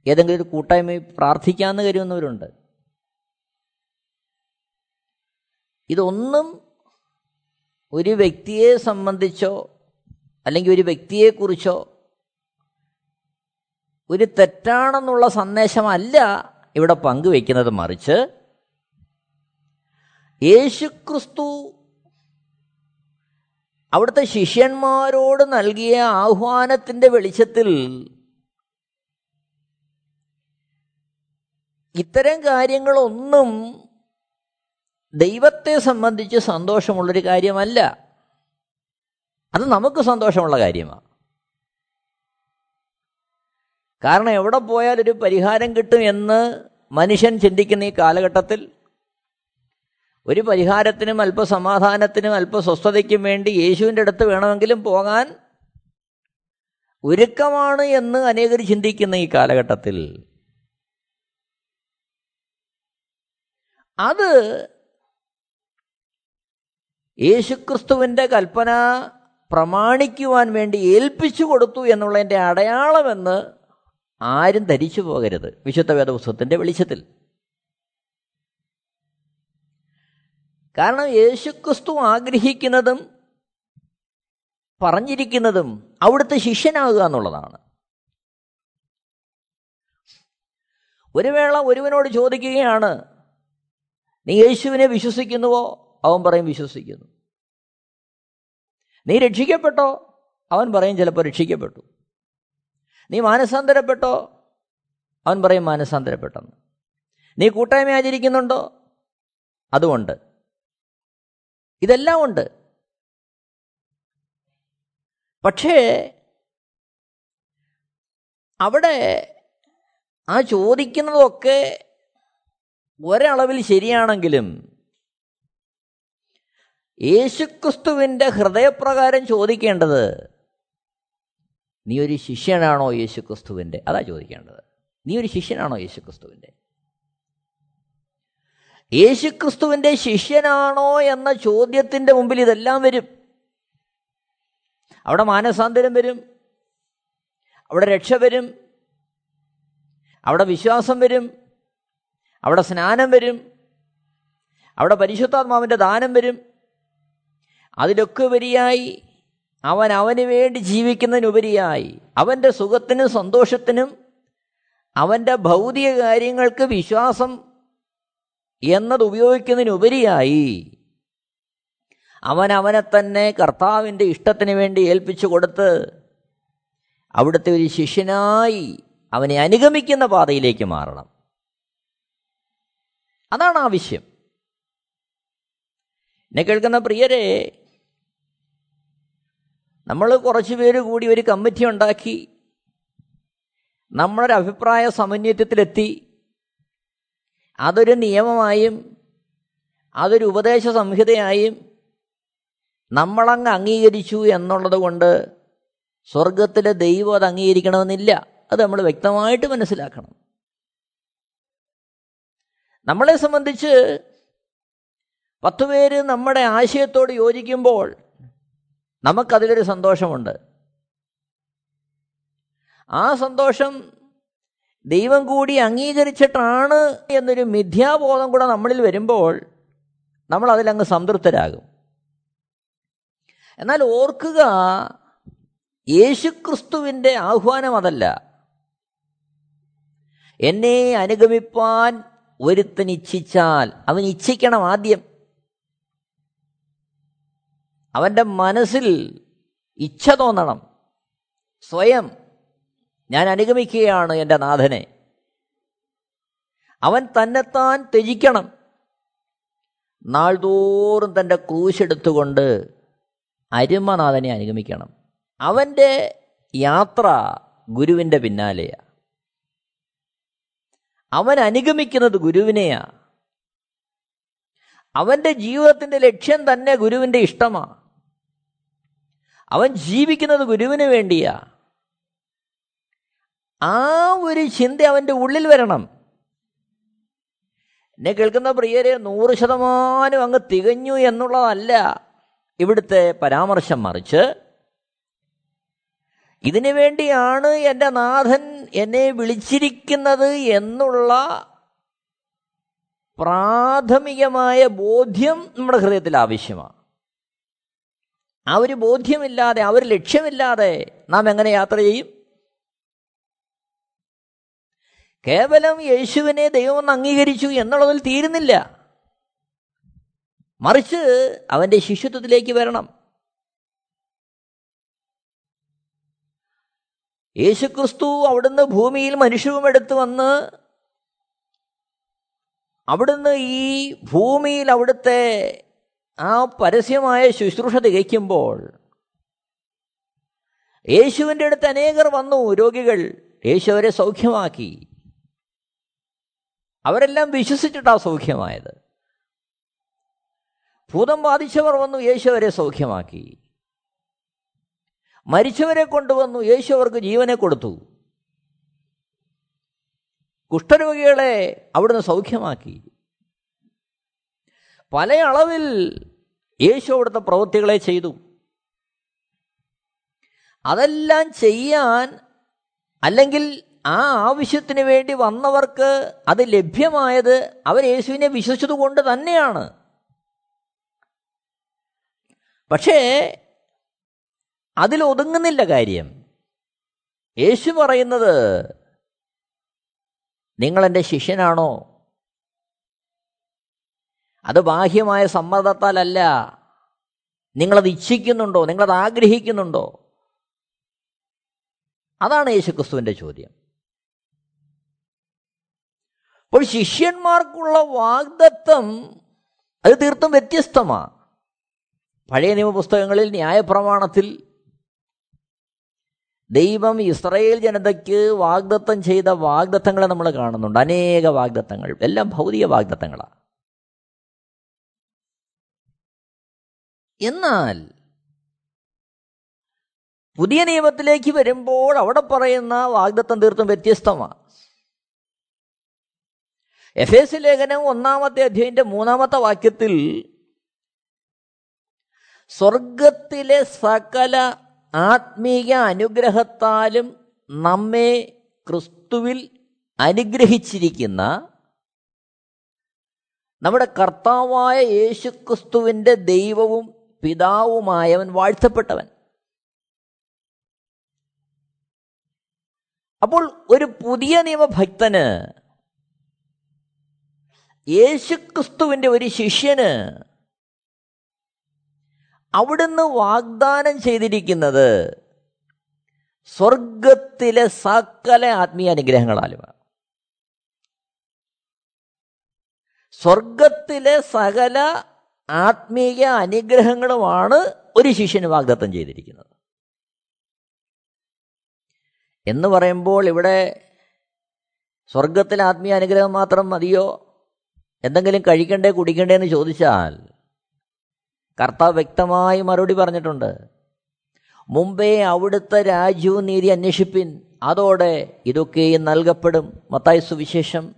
ഏതെങ്കിലും 0.08 0.44
ഒരു 0.44 0.50
കൂട്ടായ്മ 0.50 0.98
പ്രാർത്ഥിക്കാമെന്ന് 0.98 1.84
കരുതുന്നവരുണ്ട്. 1.84 2.46
ഇതൊന്നും 5.90 6.62
ഒരു 7.94 8.10
വ്യക്തിയെ 8.10 8.78
സംബന്ധിച്ചോ 8.78 9.80
അല്ലെങ്കിൽ 10.46 10.72
ഒരു 10.72 10.82
വ്യക്തിയെക്കുറിച്ചോ 10.82 11.94
ഒരു 14.10 14.28
തെറ്റാണെന്നുള്ള 14.40 15.28
സന്ദേശമല്ല 15.28 16.18
ഇവിടെ 16.76 16.94
പങ്കുവെക്കുന്നത്. 16.94 17.70
മറിച്ച് 17.70 18.44
യേശുക്രിസ്തു 20.44 21.74
അവിടുത്തെ 23.94 24.26
ശിഷ്യന്മാരോട് 24.26 25.44
നൽകിയ 25.44 26.02
ആഹ്വാനത്തിന്റെ 26.02 27.08
വെളിച്ചത്തിൽ 27.08 27.70
ഇത്തരം 31.96 32.42
കാര്യങ്ങളൊന്നും 32.42 33.50
ദൈവത്തെ 35.14 35.80
സംബന്ധിച്ച് 35.80 36.38
സന്തോഷമുള്ളൊരു 36.38 37.26
കാര്യമല്ല. 37.26 38.08
അത് 39.54 39.66
നമുക്ക് 39.66 40.02
സന്തോഷമുള്ള 40.02 40.60
കാര്യമാണ് 40.60 41.02
കാരണം 44.04 44.30
എവിടെ 44.30 44.58
പോയാൽ 44.58 45.02
ഒരു 45.02 45.12
പരിഹാരം 45.12 45.76
കിട്ടും 45.76 46.04
എന്ന് 46.04 46.64
മനുഷ്യൻ 46.92 47.40
ചിന്തിക്കുന്ന 47.40 47.84
ഈ 47.84 47.94
കാലഘട്ടത്തിൽ 48.00 48.72
ഒരു 50.28 50.42
പരിഹാരത്തിനും 50.42 51.22
അല്പസമാധാനത്തിനും 51.22 52.36
അല്പസ്വസ്ഥതയ്ക്കും 52.36 53.24
വേണ്ടി 53.24 53.50
യേശുവിന്റെ 53.50 54.02
അടുത്ത് 54.02 54.24
വേണമെങ്കിലും 54.24 54.84
പോകാൻ 54.84 55.36
ഒരുക്കമാണ് 57.04 57.82
എന്ന് 57.82 58.20
അനേകർ 58.20 58.62
ചിന്തിക്കുന്ന 58.62 59.16
ഈ 59.16 59.30
കാലഘട്ടത്തിൽ. 59.34 60.24
അത് 64.00 64.68
യേശുക്രിസ്തുവിന്റെ 67.20 68.26
കൽപ്പന 68.26 68.70
പ്രമാണിക്കുവാൻ 69.52 70.54
വേണ്ടി 70.54 70.78
ഏൽപ്പിച്ചു 70.78 71.44
കൊടുത്തു 71.44 71.88
എന്നുള്ളതിന്റെ 71.88 72.38
അടയാളമെന്ന് 72.38 73.54
ആരും 74.22 74.64
ധരിച്ചു 74.64 75.02
പോകരുത്. 75.02 75.64
വിശുദ്ധ 75.66 75.92
വേദപുസ്തകത്തിന്റെ 75.92 76.56
വെളിച്ചത്തിൽ. 76.56 77.16
കാരണം 80.78 81.08
യേശുക്രിസ്തു 81.08 82.00
ആഗ്രഹിക്കുന്നതും 82.00 83.10
പറഞ്ഞിരിക്കുന്നതും 84.82 85.98
അവിടുത്തെ 86.02 86.38
ശിഷ്യനാകുക 86.38 87.04
എന്നുള്ളതാണ്. 87.04 87.58
ഒരു 91.16 91.28
വേള 91.28 91.58
ഒരുവനോട് 91.58 92.10
ചോദിക്കുകയാണ് 92.10 93.17
നീ 94.28 94.44
യേശുവിനെ 94.44 94.86
വിശ്വസിക്കുന്നുവോ? 94.86 95.84
അവൻ 96.06 96.24
പറയും 96.24 96.46
വിശ്വസിക്കുന്നു. 96.46 97.06
നീ 99.08 99.18
രക്ഷിക്കപ്പെട്ടോ? 99.18 100.04
അവൻ 100.52 100.74
പറയും 100.74 100.98
ചിലപ്പോൾ 100.98 101.26
രക്ഷിക്കപ്പെട്ടു. 101.26 101.80
നീ 103.12 103.20
മാനസാന്തരപ്പെട്ടോ? 103.20 104.44
അവൻ 105.28 105.42
പറയും 105.42 105.66
മാനസാന്തരപ്പെട്ടെന്ന്. 105.66 106.52
നീ 107.40 107.50
കൂട്ടായ്മ 107.50 107.90
ആചരിക്കുന്നുണ്ടോ 107.90 108.82
അതുകൊണ്ട് 109.74 110.20
ഇതെല്ലാം 111.82 112.24
ഉണ്ട്. 112.24 112.72
പക്ഷേ 115.46 116.14
അവിടെ 118.62 119.34
ആ 120.30 120.42
ചോദിക്കുന്നതൊക്കെ 120.42 121.84
ഒരളവിൽ 123.06 123.62
ശരിയാണെങ്കിലും 123.62 124.78
യേശുക്രിസ്തുവിന്റെ 127.02 128.30
ഹൃദയപ്രകാരം 128.30 129.28
ചോദിക്കേണ്ടത് 129.28 130.30
നീ 131.88 132.00
ഒരു 132.00 132.16
ശിഷ്യനാണോ 132.16 132.92
യേശുക്രിസ്തുവിന്റെ 132.92 133.82
അതാ 133.88 134.02
ചോദിക്കേണ്ടത്. 134.02 134.64
നീ 135.08 135.18
ഒരു 135.18 135.28
ശിഷ്യനാണോ 135.28 135.78
യേശുക്രിസ്തുവിന്റെ 135.78 136.54
യേശുക്രിസ്തുവിന്റെ 138.94 139.96
ശിഷ്യനാണോ? 139.96 141.02
എന്ന 141.02 141.34
ചോദ്യത്തിന്റെ 141.34 142.14
മുമ്പിൽ 142.14 142.42
ഇതെല്ലാം 142.42 142.82
വരും. 142.82 143.08
അവിടെ 145.06 145.24
മാനസാന്തരം 145.24 145.94
വരും. 145.94 146.24
അവിടെ 147.72 147.86
രക്ഷ 147.86 148.14
വരും. 148.14 148.54
അവിടെ 150.26 150.44
വിശ്വാസം 150.44 151.00
വരും. 151.00 151.47
അവിടെ 152.48 152.62
സ്നാനം 152.62 153.12
വരും. 153.12 153.52
അവിടെ 154.80 154.96
പരിശുദ്ധാത്മാവിന്റെ 154.96 155.76
ദാനം 155.76 156.14
വരും. 156.14 156.40
അതിലൊക്കെ 157.78 158.24
ഉപരിയായി 158.24 159.02
അവൻ 159.66 159.94
അവന് 159.94 160.22
വേണ്ടി 160.22 160.60
ജീവിക്കുന്നതിനുപരിയായി 160.60 162.00
അവന്റെ 162.18 162.50
സുഖത്തിനും 162.50 163.10
സന്തോഷത്തിനും 163.10 163.98
അവന്റെ 164.98 165.36
ഭൗതിക 165.36 165.90
കാര്യങ്ങൾക്ക് 165.90 166.64
വിശ്വാസം 166.64 167.40
എന്നത് 168.64 169.04
ഉപയോഗിക്കുന്നതിനുപരിയായി 169.04 170.78
അവൻ 172.24 172.54
അവനെ 172.54 172.82
തന്നെ 172.82 173.32
കർത്താവിന്റെ 173.32 174.06
ഇഷ്ടത്തിന് 174.06 174.52
വേണ്ടി 174.52 174.80
ഏൽപ്പിച്ചു 174.80 175.28
കൊടുത്ത് 175.28 176.02
അവിടുത്തെ 177.16 177.52
ഒരു 177.52 177.68
ശിഷ്യനായി 177.68 178.84
അവനെ 179.14 179.40
അനുഗമിക്കുന്ന 179.40 180.06
പാതയിലേക്ക് 180.06 180.66
മാറണം. 180.66 181.17
അതാണ് 183.32 183.58
ആവശ്യം 183.58 184.02
എന്നെ 186.32 186.44
കേൾക്കുന്ന 186.44 186.78
പ്രിയരെ 186.78 187.52
നമ്മൾ 189.88 190.16
കുറച്ച് 190.16 190.56
പേര് 190.56 190.80
കൂടി 190.80 191.08
ഒരു 191.08 191.22
കമ്മിറ്റി 191.22 191.66
ഉണ്ടാക്കി 191.66 192.28
നമ്മളൊരു 193.92 194.34
അഭിപ്രായ 194.34 194.90
സമന്വയത്തിലെത്തി 194.90 196.20
അതൊരു 197.60 197.92
നിയമമായും 197.92 198.98
അതൊരു 199.96 200.26
ഉപദേശ 200.26 200.68
സംഹിതയായും 200.68 201.78
നമ്മളങ്ങ് 202.92 203.50
അംഗീകരിച്ചു 203.50 204.28
എന്നുള്ളത് 204.28 204.76
കൊണ്ട് 204.76 205.38
സ്വർഗത്തിലെ 206.06 206.72
ദൈവം 206.72 207.16
അത് 207.16 207.26
അംഗീകരിക്കണമെന്നില്ല. 207.26 208.28
അത് 208.52 208.62
നമ്മൾ 208.62 208.82
വ്യക്തമായിട്ട് 208.82 209.46
മനസ്സിലാക്കണം. 209.46 210.27
നമ്മളെ 212.88 213.16
സംബന്ധിച്ച് 213.16 214.00
പത്ത് 215.44 215.64
പേര് 215.64 216.02
നമ്മുടെ 216.02 216.40
ആശയത്തോട് 216.40 217.14
യോജിക്കുമ്പോൾ 217.14 217.96
നമുക്കതിലൊരു 219.04 219.62
സന്തോഷമുണ്ട്. 219.62 220.40
ആ 222.90 223.16
സന്തോഷം 223.16 223.92
ദൈവം 224.86 225.26
കൂടി 225.26 225.54
അംഗീകരിച്ചിട്ടാണ് 225.54 226.98
എന്നൊരു 227.10 227.42
മിഥ്യാബോധം 227.42 228.32
കൂടെ 228.32 228.46
നമ്മളിൽ 228.46 228.82
വരുമ്പോൾ 228.82 229.42
നമ്മൾ 230.30 230.52
അതിലങ്ങ് 230.52 230.86
സംതൃപ്തരാകും. 230.86 231.62
എന്നാൽ 233.60 233.84
ഓർക്കുക 233.84 234.42
യേശുക്രിസ്തുവിന്റെ 235.90 237.16
ആഹ്വാനം 237.16 237.76
അതല്ല. 237.76 238.34
എന്നെ 240.42 240.96
അനുഗമിപ്പാൻ 240.96 242.04
ഒരുത്തൻ 242.42 242.92
ഇച്ഛിച്ചാൽ 242.92 243.72
അവൻ 243.88 244.04
ഇച്ഛിക്കണം 244.04 244.68
ആദ്യം. 244.68 245.02
അവന്റെ 247.96 248.24
മനസ്സിൽ 248.24 249.20
ഇച്ഛ 249.78 250.10
തോന്നണം. 250.10 250.68
സ്വയം 251.62 252.12
ഞാൻ 253.12 253.30
അനുഗമിക്കുകയാണ് 253.30 254.14
എന്റെ 254.14 254.38
നാഥനെ. 254.38 254.86
അവൻ 256.84 257.06
തന്നെത്താൻ 257.06 257.82
ത്യജിക്കണം. 257.82 258.52
നാൾതോറും 260.06 261.20
തന്റെ 261.20 261.36
ക്രൂശെടുത്തുകൊണ്ട് 261.36 262.74
അരുമനാഥനെ 263.54 264.34
അനുഗമിക്കണം. 264.34 264.94
അവന്റെ 265.42 266.22
യാത്ര 266.56 267.36
ഗുരുവിന്റെ 267.70 268.18
പിന്നാലെയാ. 268.18 268.87
അവൻ 271.14 271.40
അനുഗമിക്കുന്നത് 271.40 272.18
ഗുരുവിനെയാ. 272.18 272.86
അവന്റെ 274.96 275.32
ജീവിതത്തിന്റെ 275.32 275.98
ലക്ഷ്യം 275.98 276.54
തന്നെ 276.54 276.76
ഗുരുവിന്റെ 276.76 277.20
ഇഷ്ടമാ. 277.20 277.76
അവൻ 279.50 279.74
ജീവിക്കുന്നത് 279.74 280.40
ഗുരുവിന് 280.40 280.84
വേണ്ടിയാ. 280.84 281.40
ആ 283.62 284.12
ഒരു 284.14 284.46
ചിന്ത 284.46 284.82
അവന്റെ 284.82 285.14
ഉള്ളിൽ 285.14 285.48
വരണം. 285.48 285.90
എന്നെ 287.98 288.12
കേൾക്കുന്ന 288.12 288.52
പ്രിയരെ 288.52 288.98
നൂറ് 288.98 289.38
ശതമാനം 289.38 290.24
അങ്ങ് 290.24 290.40
തികഞ്ഞു 290.52 290.94
എന്നുള്ളതല്ല 290.94 292.02
ഇവിടുത്തെ 292.60 293.12
പരാമർശം 293.22 293.84
മറിച്ച് 293.84 294.47
ഇതിനു 296.44 296.70
വേണ്ടിയാണ് 296.70 297.48
എന്റെ 297.48 297.90
നാഥൻ 297.90 298.68
എന്നെ 298.74 299.12
വിളിച്ചിരിക്കുന്നത് 299.12 300.28
എന്നുള്ള 300.28 301.14
പ്രാഥമികമായ 303.20 304.68
ബോധ്യം 304.68 305.54
നമ്മുടെ 305.58 305.78
ഹൃദയത്തിൽ 305.78 306.18
ആവശ്യമാണ്. 306.18 306.74
ആ 308.48 308.56
ഒരു 308.56 308.74
ബോധ്യമില്ലാതെ 308.74 309.62
ആ 309.62 309.70
ഒരു 309.70 309.86
ലക്ഷ്യമില്ലാതെ 309.86 311.06
നാം 311.10 311.30
എങ്ങനെ 311.30 311.50
യാത്ര 311.50 311.78
ചെയ്യും? 311.78 312.08
കേവലം 315.28 315.82
യേശുവിനെ 315.82 316.48
ദൈവം 316.48 316.92
അംഗീകരിച്ചു 316.92 317.48
എന്നുള്ളതിൽ 317.48 318.00
തീരുന്നില്ല. 318.00 318.80
മറിച്ച് 320.62 321.42
അവന്റെ 321.52 321.80
ശിശുത്വത്തിലേക്ക് 321.80 322.52
വരണം. 322.52 323.07
യേശുക്രിസ്തു 327.38 328.28
അവിടുന്ന് 328.28 328.64
ഭൂമിയിൽ 328.64 329.16
മനുഷ്യവും 329.16 329.68
എടുത്തു 329.68 329.94
വന്ന് 329.94 330.50
അവിടുന്ന് 332.90 333.36
ഈ 333.36 333.94
ഭൂമിയിൽ 333.94 334.72
അവിടുത്തെ 334.72 335.64
ആ 336.20 336.46
പരസ്യമായ 336.46 337.32
ശുശ്രൂഷ 337.32 337.76
തികയ്ക്കുമ്പോൾ 337.76 338.80
യേശുവിന്റെ 340.90 341.46
അടുത്ത് 341.46 341.66
അനേകർ 341.66 342.16
വന്നു 342.16 342.54
രോഗികൾ 342.54 343.22
യേശു 343.46 343.72
അവരെ 343.72 343.90
സൗഖ്യമാക്കി. 343.90 344.88
അവരെല്ലാം 346.86 347.32
വിശ്വസിച്ചിട്ടാണ് 347.32 347.98
സൗഖ്യമായത്. 347.98 348.82
ഭൂതം 350.94 351.22
ബാധിച്ചവർ 351.22 351.76
വന്നു 351.76 351.98
യേശു 351.98 352.30
അവരെ 352.30 352.50
സൗഖ്യമാക്കി. 352.50 353.47
മരിച്ചവരെ 355.28 355.84
കൊണ്ടുവന്നു 355.84 356.40
യേശു 356.40 356.74
അവർക്ക് 356.74 356.98
ജീവനെ 356.98 357.36
കൊടുത്തു. 357.36 357.80
കുഷ്ഠരോഗികളെ 360.54 361.70
അവിടുന്ന് 361.76 362.02
സൗഖ്യമാക്കി. 362.02 362.92
പല 364.94 365.14
അളവിൽ 365.14 365.94
യേശു 366.62 366.92
അവിടുത്തെ 366.92 367.20
പ്രവൃത്തികളെ 367.20 367.78
ചെയ്തു. 367.78 368.16
അതെല്ലാം 370.66 371.34
ചെയ്യാൻ 371.34 372.20
അല്ലെങ്കിൽ 373.04 373.64
ആ 373.86 374.02
ആവശ്യത്തിന് 374.02 374.80
വേണ്ടി 374.80 375.14
വന്നവർക്ക് 375.14 376.22
അത് 376.28 376.54
ലഭ്യമായത് 376.54 377.62
അവർ 377.68 377.86
യേശുവിനെ 377.86 378.28
വിശ്വസിച്ചതുകൊണ്ട് 378.28 379.14
തന്നെയാണ്. 379.14 379.74
പക്ഷേ 382.72 383.00
അതിലൊതുങ്ങുന്നില്ല 384.78 385.64
കാര്യം. 385.64 386.26
യേശു 387.38 387.72
പറയുന്നത് 387.72 388.64
നിങ്ങളെന്റെ 390.60 391.02
ശിഷ്യനാണോ? 391.02 391.94
അത് 394.46 394.60
ബാഹ്യമായ 394.60 395.26
സമ്മർദ്ദത്താലല്ല. 395.26 396.20
നിങ്ങളത് 397.58 397.88
ഇച്ഛിക്കുന്നുണ്ടോ? 397.88 398.66
നിങ്ങളത് 398.66 398.92
ആഗ്രഹിക്കുന്നുണ്ടോ? 398.92 400.14
അതാണ് 402.22 402.50
യേശുക്രിസ്തുവിന്റെ 402.50 403.12
ചോദ്യം. 403.12 403.50
അപ്പോൾ 406.46 406.64
ശിഷ്യന്മാർക്കുള്ള 406.64 407.80
വാഗ്ദത്വം 407.80 409.20
അത് 409.86 410.02
തീർത്തും 410.02 410.32
വ്യത്യസ്തമാണ് 410.32 411.10
പഴയ 412.32 412.54
നിയമപുസ്തകങ്ങളിൽ 412.54 413.30
ന്യായപ്രമാണത്തിൽ 413.30 414.47
ദൈവം 416.52 417.02
ഇസ്രയേൽ 417.02 417.60
ജനതയ്ക്ക് 417.60 418.32
വാഗ്ദത്തം 418.32 419.04
ചെയ്ത 419.04 419.30
വാഗ്ദത്തങ്ങളെ 419.30 420.08
നമ്മൾ 420.08 420.30
കാണുന്നുണ്ട്. 420.30 420.80
അനേക 420.80 421.28
വാഗ്ദത്തങ്ങൾ. 421.28 422.00
എല്ലാം 422.02 422.30
ഭൗതിക 422.30 422.66
വാഗ്ദത്തങ്ങളാണ് 422.66 423.38
എന്നാൽ 427.22 427.94
പുതിയ 430.38 430.64
നിയമത്തിലേക്ക് 430.64 431.32
വരുമ്പോൾ 431.32 431.98
അവിടെ 431.98 432.20
പറയുന്ന 432.20 432.86
വാഗ്ദത്തം 432.86 433.40
തീർത്തും 433.40 433.68
വ്യത്യസ്തമാണ് 433.68 434.36
എഫ് 436.96 437.16
എസ് 437.16 437.36
ലേഖനം 437.40 437.88
ഒന്നാമത്തെ 437.88 438.44
അധ്യയന്റെ 438.44 438.84
മൂന്നാമത്തെ 438.84 439.36
വാക്യത്തിൽ 439.36 439.94
സ്വർഗത്തിലെ 442.48 443.64
സകല 443.64 444.67
ആത്മീയ 444.96 445.74
അനുഗ്രഹത്താലും 445.74 447.28
നമ്മെ 447.50 448.42
ക്രിസ്തുവിൽ 448.68 449.50
അനുഗ്രഹിച്ചിരിക്കുന്ന 450.00 451.22
നമ്മുടെ 453.62 453.94
കർത്താവായ 454.00 454.82
യേശുക്രിസ്തുവിന്റെ 454.82 456.14
ദൈവവും 456.14 456.96
പിതാവുമായവൻ 457.24 458.34
വാഴ്ത്തപ്പെട്ടവൻ. 458.34 459.08
അപ്പോൾ 463.22 463.66
ഒരു 463.70 463.86
പുതിയ 463.86 464.42
നിയമഭക്തന് 464.42 465.54
യേശുക്രിസ്തുവിന്റെ 467.88 469.08
ഒരു 469.08 469.28
ശിഷ്യന് 469.28 470.27
അവിടുന്ന് 472.58 473.04
വാഗ്ദാനം 473.04 474.02
ചെയ്തിരിക്കുന്നത് 474.02 474.90
സ്വർഗത്തിലെ 476.46 477.68
സകല 477.68 478.46
ആത്മീയ 478.46 478.90
അനുഗ്രഹങ്ങളാലുമാണ് 478.90 479.74
സ്വർഗത്തിലെ 483.22 484.20
സകല 484.20 485.04
ആത്മീയ 485.50 486.26
അനുഗ്രഹങ്ങളുമാണ് 486.26 487.74
ഒരു 487.96 488.12
ശിഷ്യന് 488.12 488.46
വാഗ്ദത്തം 488.46 488.92
ചെയ്തിരിക്കുന്നത്. 488.92 489.46
എന്ന് 492.48 492.68
പറയുമ്പോൾ 492.68 493.28
ഇവിടെ 493.28 493.58
സ്വർഗത്തിലെ 495.08 495.64
ആത്മീയ 495.64 495.94
അനുഗ്രഹം 495.94 496.34
മാത്രം 496.34 496.70
മതിയോ? 496.70 497.06
എന്തെങ്കിലും 498.04 498.42
കഴിക്കണ്ടേ 498.42 498.92
കുടിക്കണ്ടേ 498.92 499.36
എന്ന് 499.36 499.48
ചോദിച്ചാൽ 499.48 500.14
കർത്താവ് 501.64 501.94
വ്യക്തമായി 501.94 502.62
മറുപടി 502.62 502.94
പറഞ്ഞിട്ടുണ്ട്. 502.94 503.58
മുമ്പേ 504.70 505.22
അവിടുത്തെ 505.22 505.82
രാജ്യവും 505.82 506.46
നീതി 506.46 506.68
അന്വേഷിപ്പിൻ 506.68 507.42
അതോടെ 507.64 508.42
ഇതൊക്കെയും 508.46 509.04
നൽകപ്പെടും. 509.04 509.80
മത്തായ 509.92 510.20
സുവിശേഷം 510.20 510.96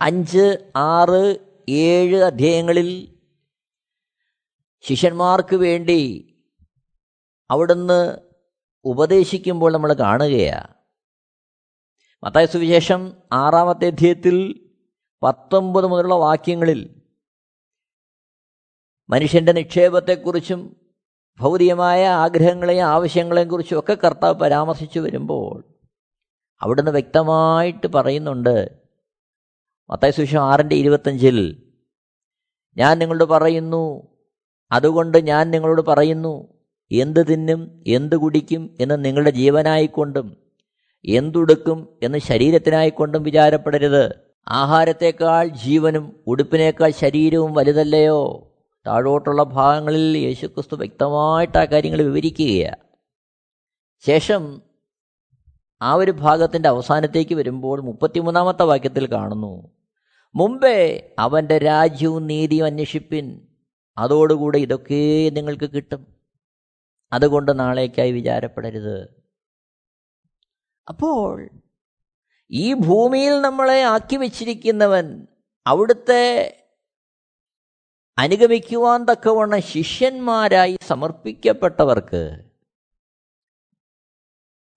അഞ്ച് 0.00 0.72
ആറ് 0.76 1.36
ഏഴ് 1.68 2.22
അധ്യായങ്ങളിൽ 2.22 3.18
ശിഷ്യന്മാർക്ക് 4.80 5.56
വേണ്ടി 5.56 6.28
അവിടുന്ന് 7.50 8.16
ഉപദേശിക്കുമ്പോൾ 8.84 9.72
നമ്മൾ 9.72 9.92
കാണുകയാണ് 9.92 10.74
മത്തായ 12.24 12.46
സുവിശേഷം 12.46 13.12
ആറാമത്തെ 13.32 13.86
അധ്യായത്തിൽ 13.86 14.68
പത്തൊമ്പത് 15.22 15.86
മുതലുള്ള 15.86 16.14
വാക്യങ്ങളിൽ 16.14 17.01
മനുഷ്യന്റെ 19.12 19.52
നിക്ഷേപത്തെക്കുറിച്ചും 19.52 20.76
ഭൗതികമായ 21.40 22.06
ആഗ്രഹങ്ങളെയും 22.06 22.84
ആവശ്യങ്ങളെയും 22.84 23.48
കുറിച്ചും 23.48 23.78
ഒക്കെ 23.78 23.96
കർത്താവ് 24.04 24.34
പരാമർശിച്ചു 24.34 25.00
വരുമ്പോൾ 25.00 25.64
അവിടുന്ന് 26.62 26.90
വ്യക്തമായിട്ട് 26.90 27.86
പറയുന്നുണ്ട്. 27.86 28.70
മത്തായ 29.90 30.10
സുവിശേഷം 30.10 30.42
ആറിന്റെ 30.42 30.76
ഇരുപത്തഞ്ചിൽ 30.76 31.70
ഞാൻ 32.76 32.98
നിങ്ങളോട് 32.98 33.24
പറയുന്നു 33.24 34.02
അതുകൊണ്ട് 34.72 35.18
ഞാൻ 35.18 35.50
നിങ്ങളോട് 35.50 35.82
പറയുന്നു 35.82 36.48
എന്ത് 36.92 37.26
തിന്നും 37.26 37.84
എന്ത് 37.86 38.16
കുടിക്കും 38.16 38.76
എന്ന് 38.80 39.04
നിങ്ങളുടെ 39.04 39.30
ജീവനായിക്കൊണ്ടും 39.30 40.36
എന്തുടുക്കും 41.04 41.88
എന്ന് 42.02 42.18
ശരീരത്തിനായിക്കൊണ്ടും 42.18 43.22
വിചാരപ്പെടരുത്. 43.22 44.14
ആഹാരത്തേക്കാൾ 44.48 45.48
ജീവനും 45.48 46.22
ഉടുപ്പിനേക്കാൾ 46.26 46.90
ശരീരവും 46.90 47.54
വലുതല്ലയോ? 47.54 48.51
താഴോട്ടുള്ള 48.86 49.42
ഭാഗങ്ങളിൽ 49.42 50.18
യേശുക്രിസ്തു 50.18 50.76
വ്യക്തമായിട്ട് 50.76 51.58
ആ 51.58 51.64
കാര്യങ്ങൾ 51.64 52.02
വിവരിക്കുകയാണ്. 52.02 52.76
ശേഷം 54.06 54.62
ആ 55.82 55.92
ഒരു 55.92 56.10
ഭാഗത്തിന്റെ 56.10 56.68
അവസാനത്തേക്ക് 56.68 57.34
വരുമ്പോൾ 57.34 57.80
മുപ്പത്തിമൂന്നാമത്തെ 57.80 58.62
വാക്യത്തിൽ 58.62 59.12
കാണുന്നു 59.12 59.82
മുമ്പേ 60.34 61.14
അവന്റെ 61.18 61.58
രാജ്യവും 61.58 62.26
നീതിയും 62.26 62.64
അന്വേഷിപ്പിൻ. 62.64 63.40
അതോടുകൂടെ 63.98 64.58
ഇതൊക്കെ 64.58 65.28
നിങ്ങൾക്ക് 65.28 65.70
കിട്ടും. 65.70 66.06
അതുകൊണ്ട് 67.12 67.58
നാളേക്കായി 67.58 68.12
വിചാരപ്പെടരുത്. 68.12 69.22
അപ്പോൾ 70.88 71.50
ഈ 72.50 72.74
ഭൂമിയിൽ 72.74 73.40
നമ്മളെ 73.40 73.82
ആക്കി 73.82 74.16
വച്ചിരിക്കുന്നവൻ 74.16 75.26
അവിടുത്തെ 75.66 76.56
അനുഗമിക്കുവാൻ 78.18 79.04
തക്കവണ്ണം 79.04 79.62
ശിഷ്യന്മാരായി 79.62 80.78
സമർപ്പിക്കപ്പെട്ടവർക്ക് 80.82 82.50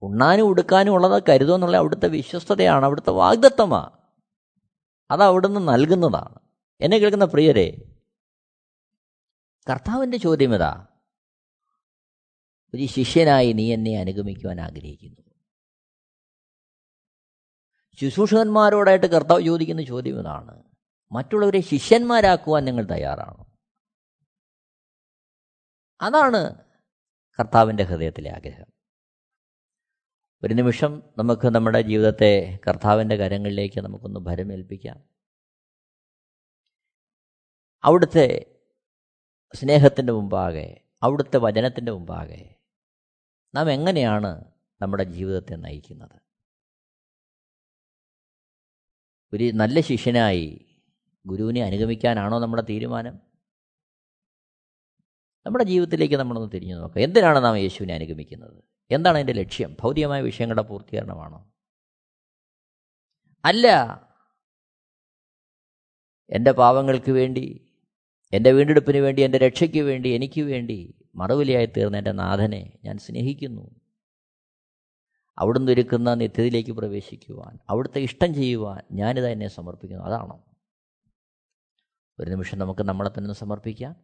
ഉണ്ണാനും 0.01 0.43
ഉടുക്കാനും 0.43 0.91
ഉള്ളത് 0.91 1.23
കരുതുമെന്നുള്ള 1.29 1.77
അവിടുത്തെ 1.77 2.07
വിശ്വസ്തതയാണ് 2.07 2.85
അവിടുത്തെ 2.85 3.09
വാഗ്ദത്തമാണ് 3.09 3.89
അത് 5.11 5.23
അവിടുന്ന് 5.23 5.67
നൽകുന്നതാണ്. 5.67 6.39
എന്നെ 6.81 6.97
കേൾക്കുന്ന 6.97 7.25
പ്രിയരെ 7.25 7.95
കർത്താവിന്റെ 9.69 10.17
ചോദ്യം 10.17 10.55
ഇതാ. 10.55 10.87
ഒരു 12.75 12.85
ശിഷ്യനായി 12.85 13.53
നീ 13.53 13.73
എന്നെ 13.73 13.99
അനുഗമിക്കുവാൻ 13.99 14.61
ആഗ്രഹിക്കുന്നു. 14.61 15.21
ശുശ്രൂഷകന്മാരോടായിട്ട് 18.01 19.05
കർത്താവ് 19.05 19.43
ചോദിക്കുന്ന 19.43 19.81
ചോദ്യം 19.81 20.19
ഇതാണ്. 20.19 20.74
മറ്റുള്ളവരെ 21.15 21.61
ശിഷ്യന്മാരാക്കുവാൻ 21.61 22.65
നിങ്ങൾ 22.65 22.83
തയ്യാറാണ്. 22.83 23.45
അതാണ് 26.01 26.65
കർത്താവിന്റെ 27.39 27.83
ഹൃദയത്തിലെ 27.83 28.31
ആഗ്രഹം. 28.31 28.65
ഒരു 30.43 30.53
നിമിഷം 30.53 31.03
നമുക്ക് 31.17 31.47
നമ്മുടെ 31.47 31.81
ജീവിതത്തെ 31.81 32.59
കർത്താവിന്റെ 32.67 33.15
കരങ്ങളിലേക്ക് 33.15 33.81
നമുക്കൊന്ന് 33.81 34.19
ഭരമേൽപ്പിക്കാം. 34.19 35.09
അവിടുത്തെ 37.83 38.45
സ്നേഹത്തിന്റെ 39.53 40.13
മുമ്പാകെ 40.13 40.81
അവിടുത്തെ 41.03 41.37
വചനത്തിന്റെ 41.37 41.91
മുമ്പാകെ 41.91 42.55
നാം 43.55 43.71
എങ്ങനെയാണ് 43.71 44.45
നമ്മുടെ 44.81 45.03
ജീവിതത്തെ 45.03 45.55
നയിക്കുന്നത്? 45.55 46.21
ഒരു 49.33 49.51
നല്ല 49.55 49.79
ശിഷ്യനായി 49.79 50.64
ഗുരുവിനെ 51.25 51.63
അനുഗമിക്കാനാണോ 51.63 52.39
നമ്മുടെ 52.39 52.63
തീരുമാനം? 52.69 53.19
നമ്മുടെ 55.45 55.63
ജീവിതത്തിലേക്ക് 55.63 56.15
നമ്മളൊന്ന് 56.15 56.51
തിരിഞ്ഞു 56.51 56.75
നോക്കുക 56.75 57.01
എന്തിനാണ് 57.01 57.43
നാം 57.43 57.55
യേശുവിനെ 57.55 57.93
അനുഗമിക്കുന്നത്? 57.93 58.63
എന്താണ് 58.91 59.17
അതിന്റെ 59.17 59.33
ലക്ഷ്യം? 59.33 59.77
ഭൗതികമായ 59.81 60.21
വിഷയങ്ങളുടെ 60.21 60.61
പൂർത്തീകരണമാണോ? 60.61 61.51
അല്ല. 63.45 63.67
എന്റെ 66.29 66.51
പാവങ്ങൾക്ക് 66.51 67.11
വേണ്ടി 67.11 67.61
എന്റെ 68.33 68.51
വീണ്ടെടുപ്പിന് 68.51 68.97
വേണ്ടി 68.97 69.21
എന്റെ 69.21 69.37
രക്ഷയ്ക്ക് 69.37 69.81
വേണ്ടി 69.81 70.09
എനിക്ക് 70.09 70.41
വേണ്ടി 70.41 71.09
മറുവിലയായി 71.15 71.65
തീർന്ന 71.65 71.97
എന്റെ 71.97 72.11
നാഥനെ 72.11 72.77
ഞാൻ 72.83 72.97
സ്നേഹിക്കുന്നു. 72.97 73.81
അവിടുന്ന് 75.37 75.71
ഒരുക്കുന്ന 75.71 76.13
നിത്യതയിലേക്ക് 76.13 76.71
പ്രവേശിക്കുവാൻ 76.71 77.59
അവിടുത്തെ 77.69 77.99
ഇഷ്ടം 77.99 78.33
ചെയ്യുവാൻ 78.33 78.81
ഞാനിത് 78.91 79.27
എന്നെ 79.27 79.47
സമർപ്പിക്കുന്നു. 79.47 80.03
അതാണോ? 80.03 80.44
ഒരു 82.19 82.29
നിമിഷം 82.29 82.57
നമുക്ക് 82.57 82.81
നമ്മളെ 82.81 83.09
തന്നെ 83.09 83.21
ഒന്ന് 83.21 83.33
സമർപ്പിക്കാം. 83.33 83.95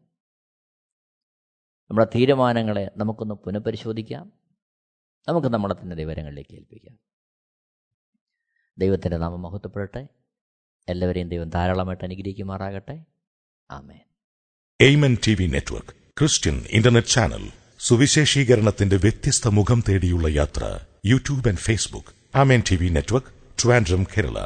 നമ്മുടെ 1.89 2.07
തീരുമാനങ്ങളെ 2.15 2.91
നമുക്കൊന്ന് 2.97 3.35
പുനഃപരിശോധിക്കാം. 3.35 4.31
നമുക്ക് 5.27 5.47
നമ്മളെ 5.47 5.73
തന്നെ 5.73 5.95
ദൈവരങ്ങളിലേക്ക് 5.95 6.55
ഏൽപ്പിക്കാം. 6.55 6.99
ദൈവത്തിന്റെ 8.77 9.17
നാമം 9.17 9.41
മഹത്വപ്പെടട്ടെ. 9.41 10.07
എല്ലാവരെയും 10.89 11.29
ദൈവം 11.29 11.49
ധാരാളമായിട്ട് 11.49 12.03
അനുഗ്രഹിക്കുമാറാകട്ടെ. 12.03 13.03
ആമേൻ. 13.71 13.99
Amen 14.81 15.17
T 15.27 15.35
V 15.39 15.47
network 15.47 15.89
Christian 16.19 16.65
internet 16.69 17.07
channel 17.07 17.51
സുവിശേഷീകരണത്തിന്റെ 17.79 18.95
വ്യത്യസ്ത 18.95 19.47
മുഖം 19.47 19.83
തേടിയുള്ള 19.89 20.27
യാത്ര 20.27 20.79
YouTube 21.05 21.47
and 21.47 21.59
Facebook 21.59 22.37
Amen 22.37 22.63
T 22.71 22.75
V 22.75 22.89
network 22.89 23.27
Trivandrum 23.63 24.03
Kerala 24.03 24.45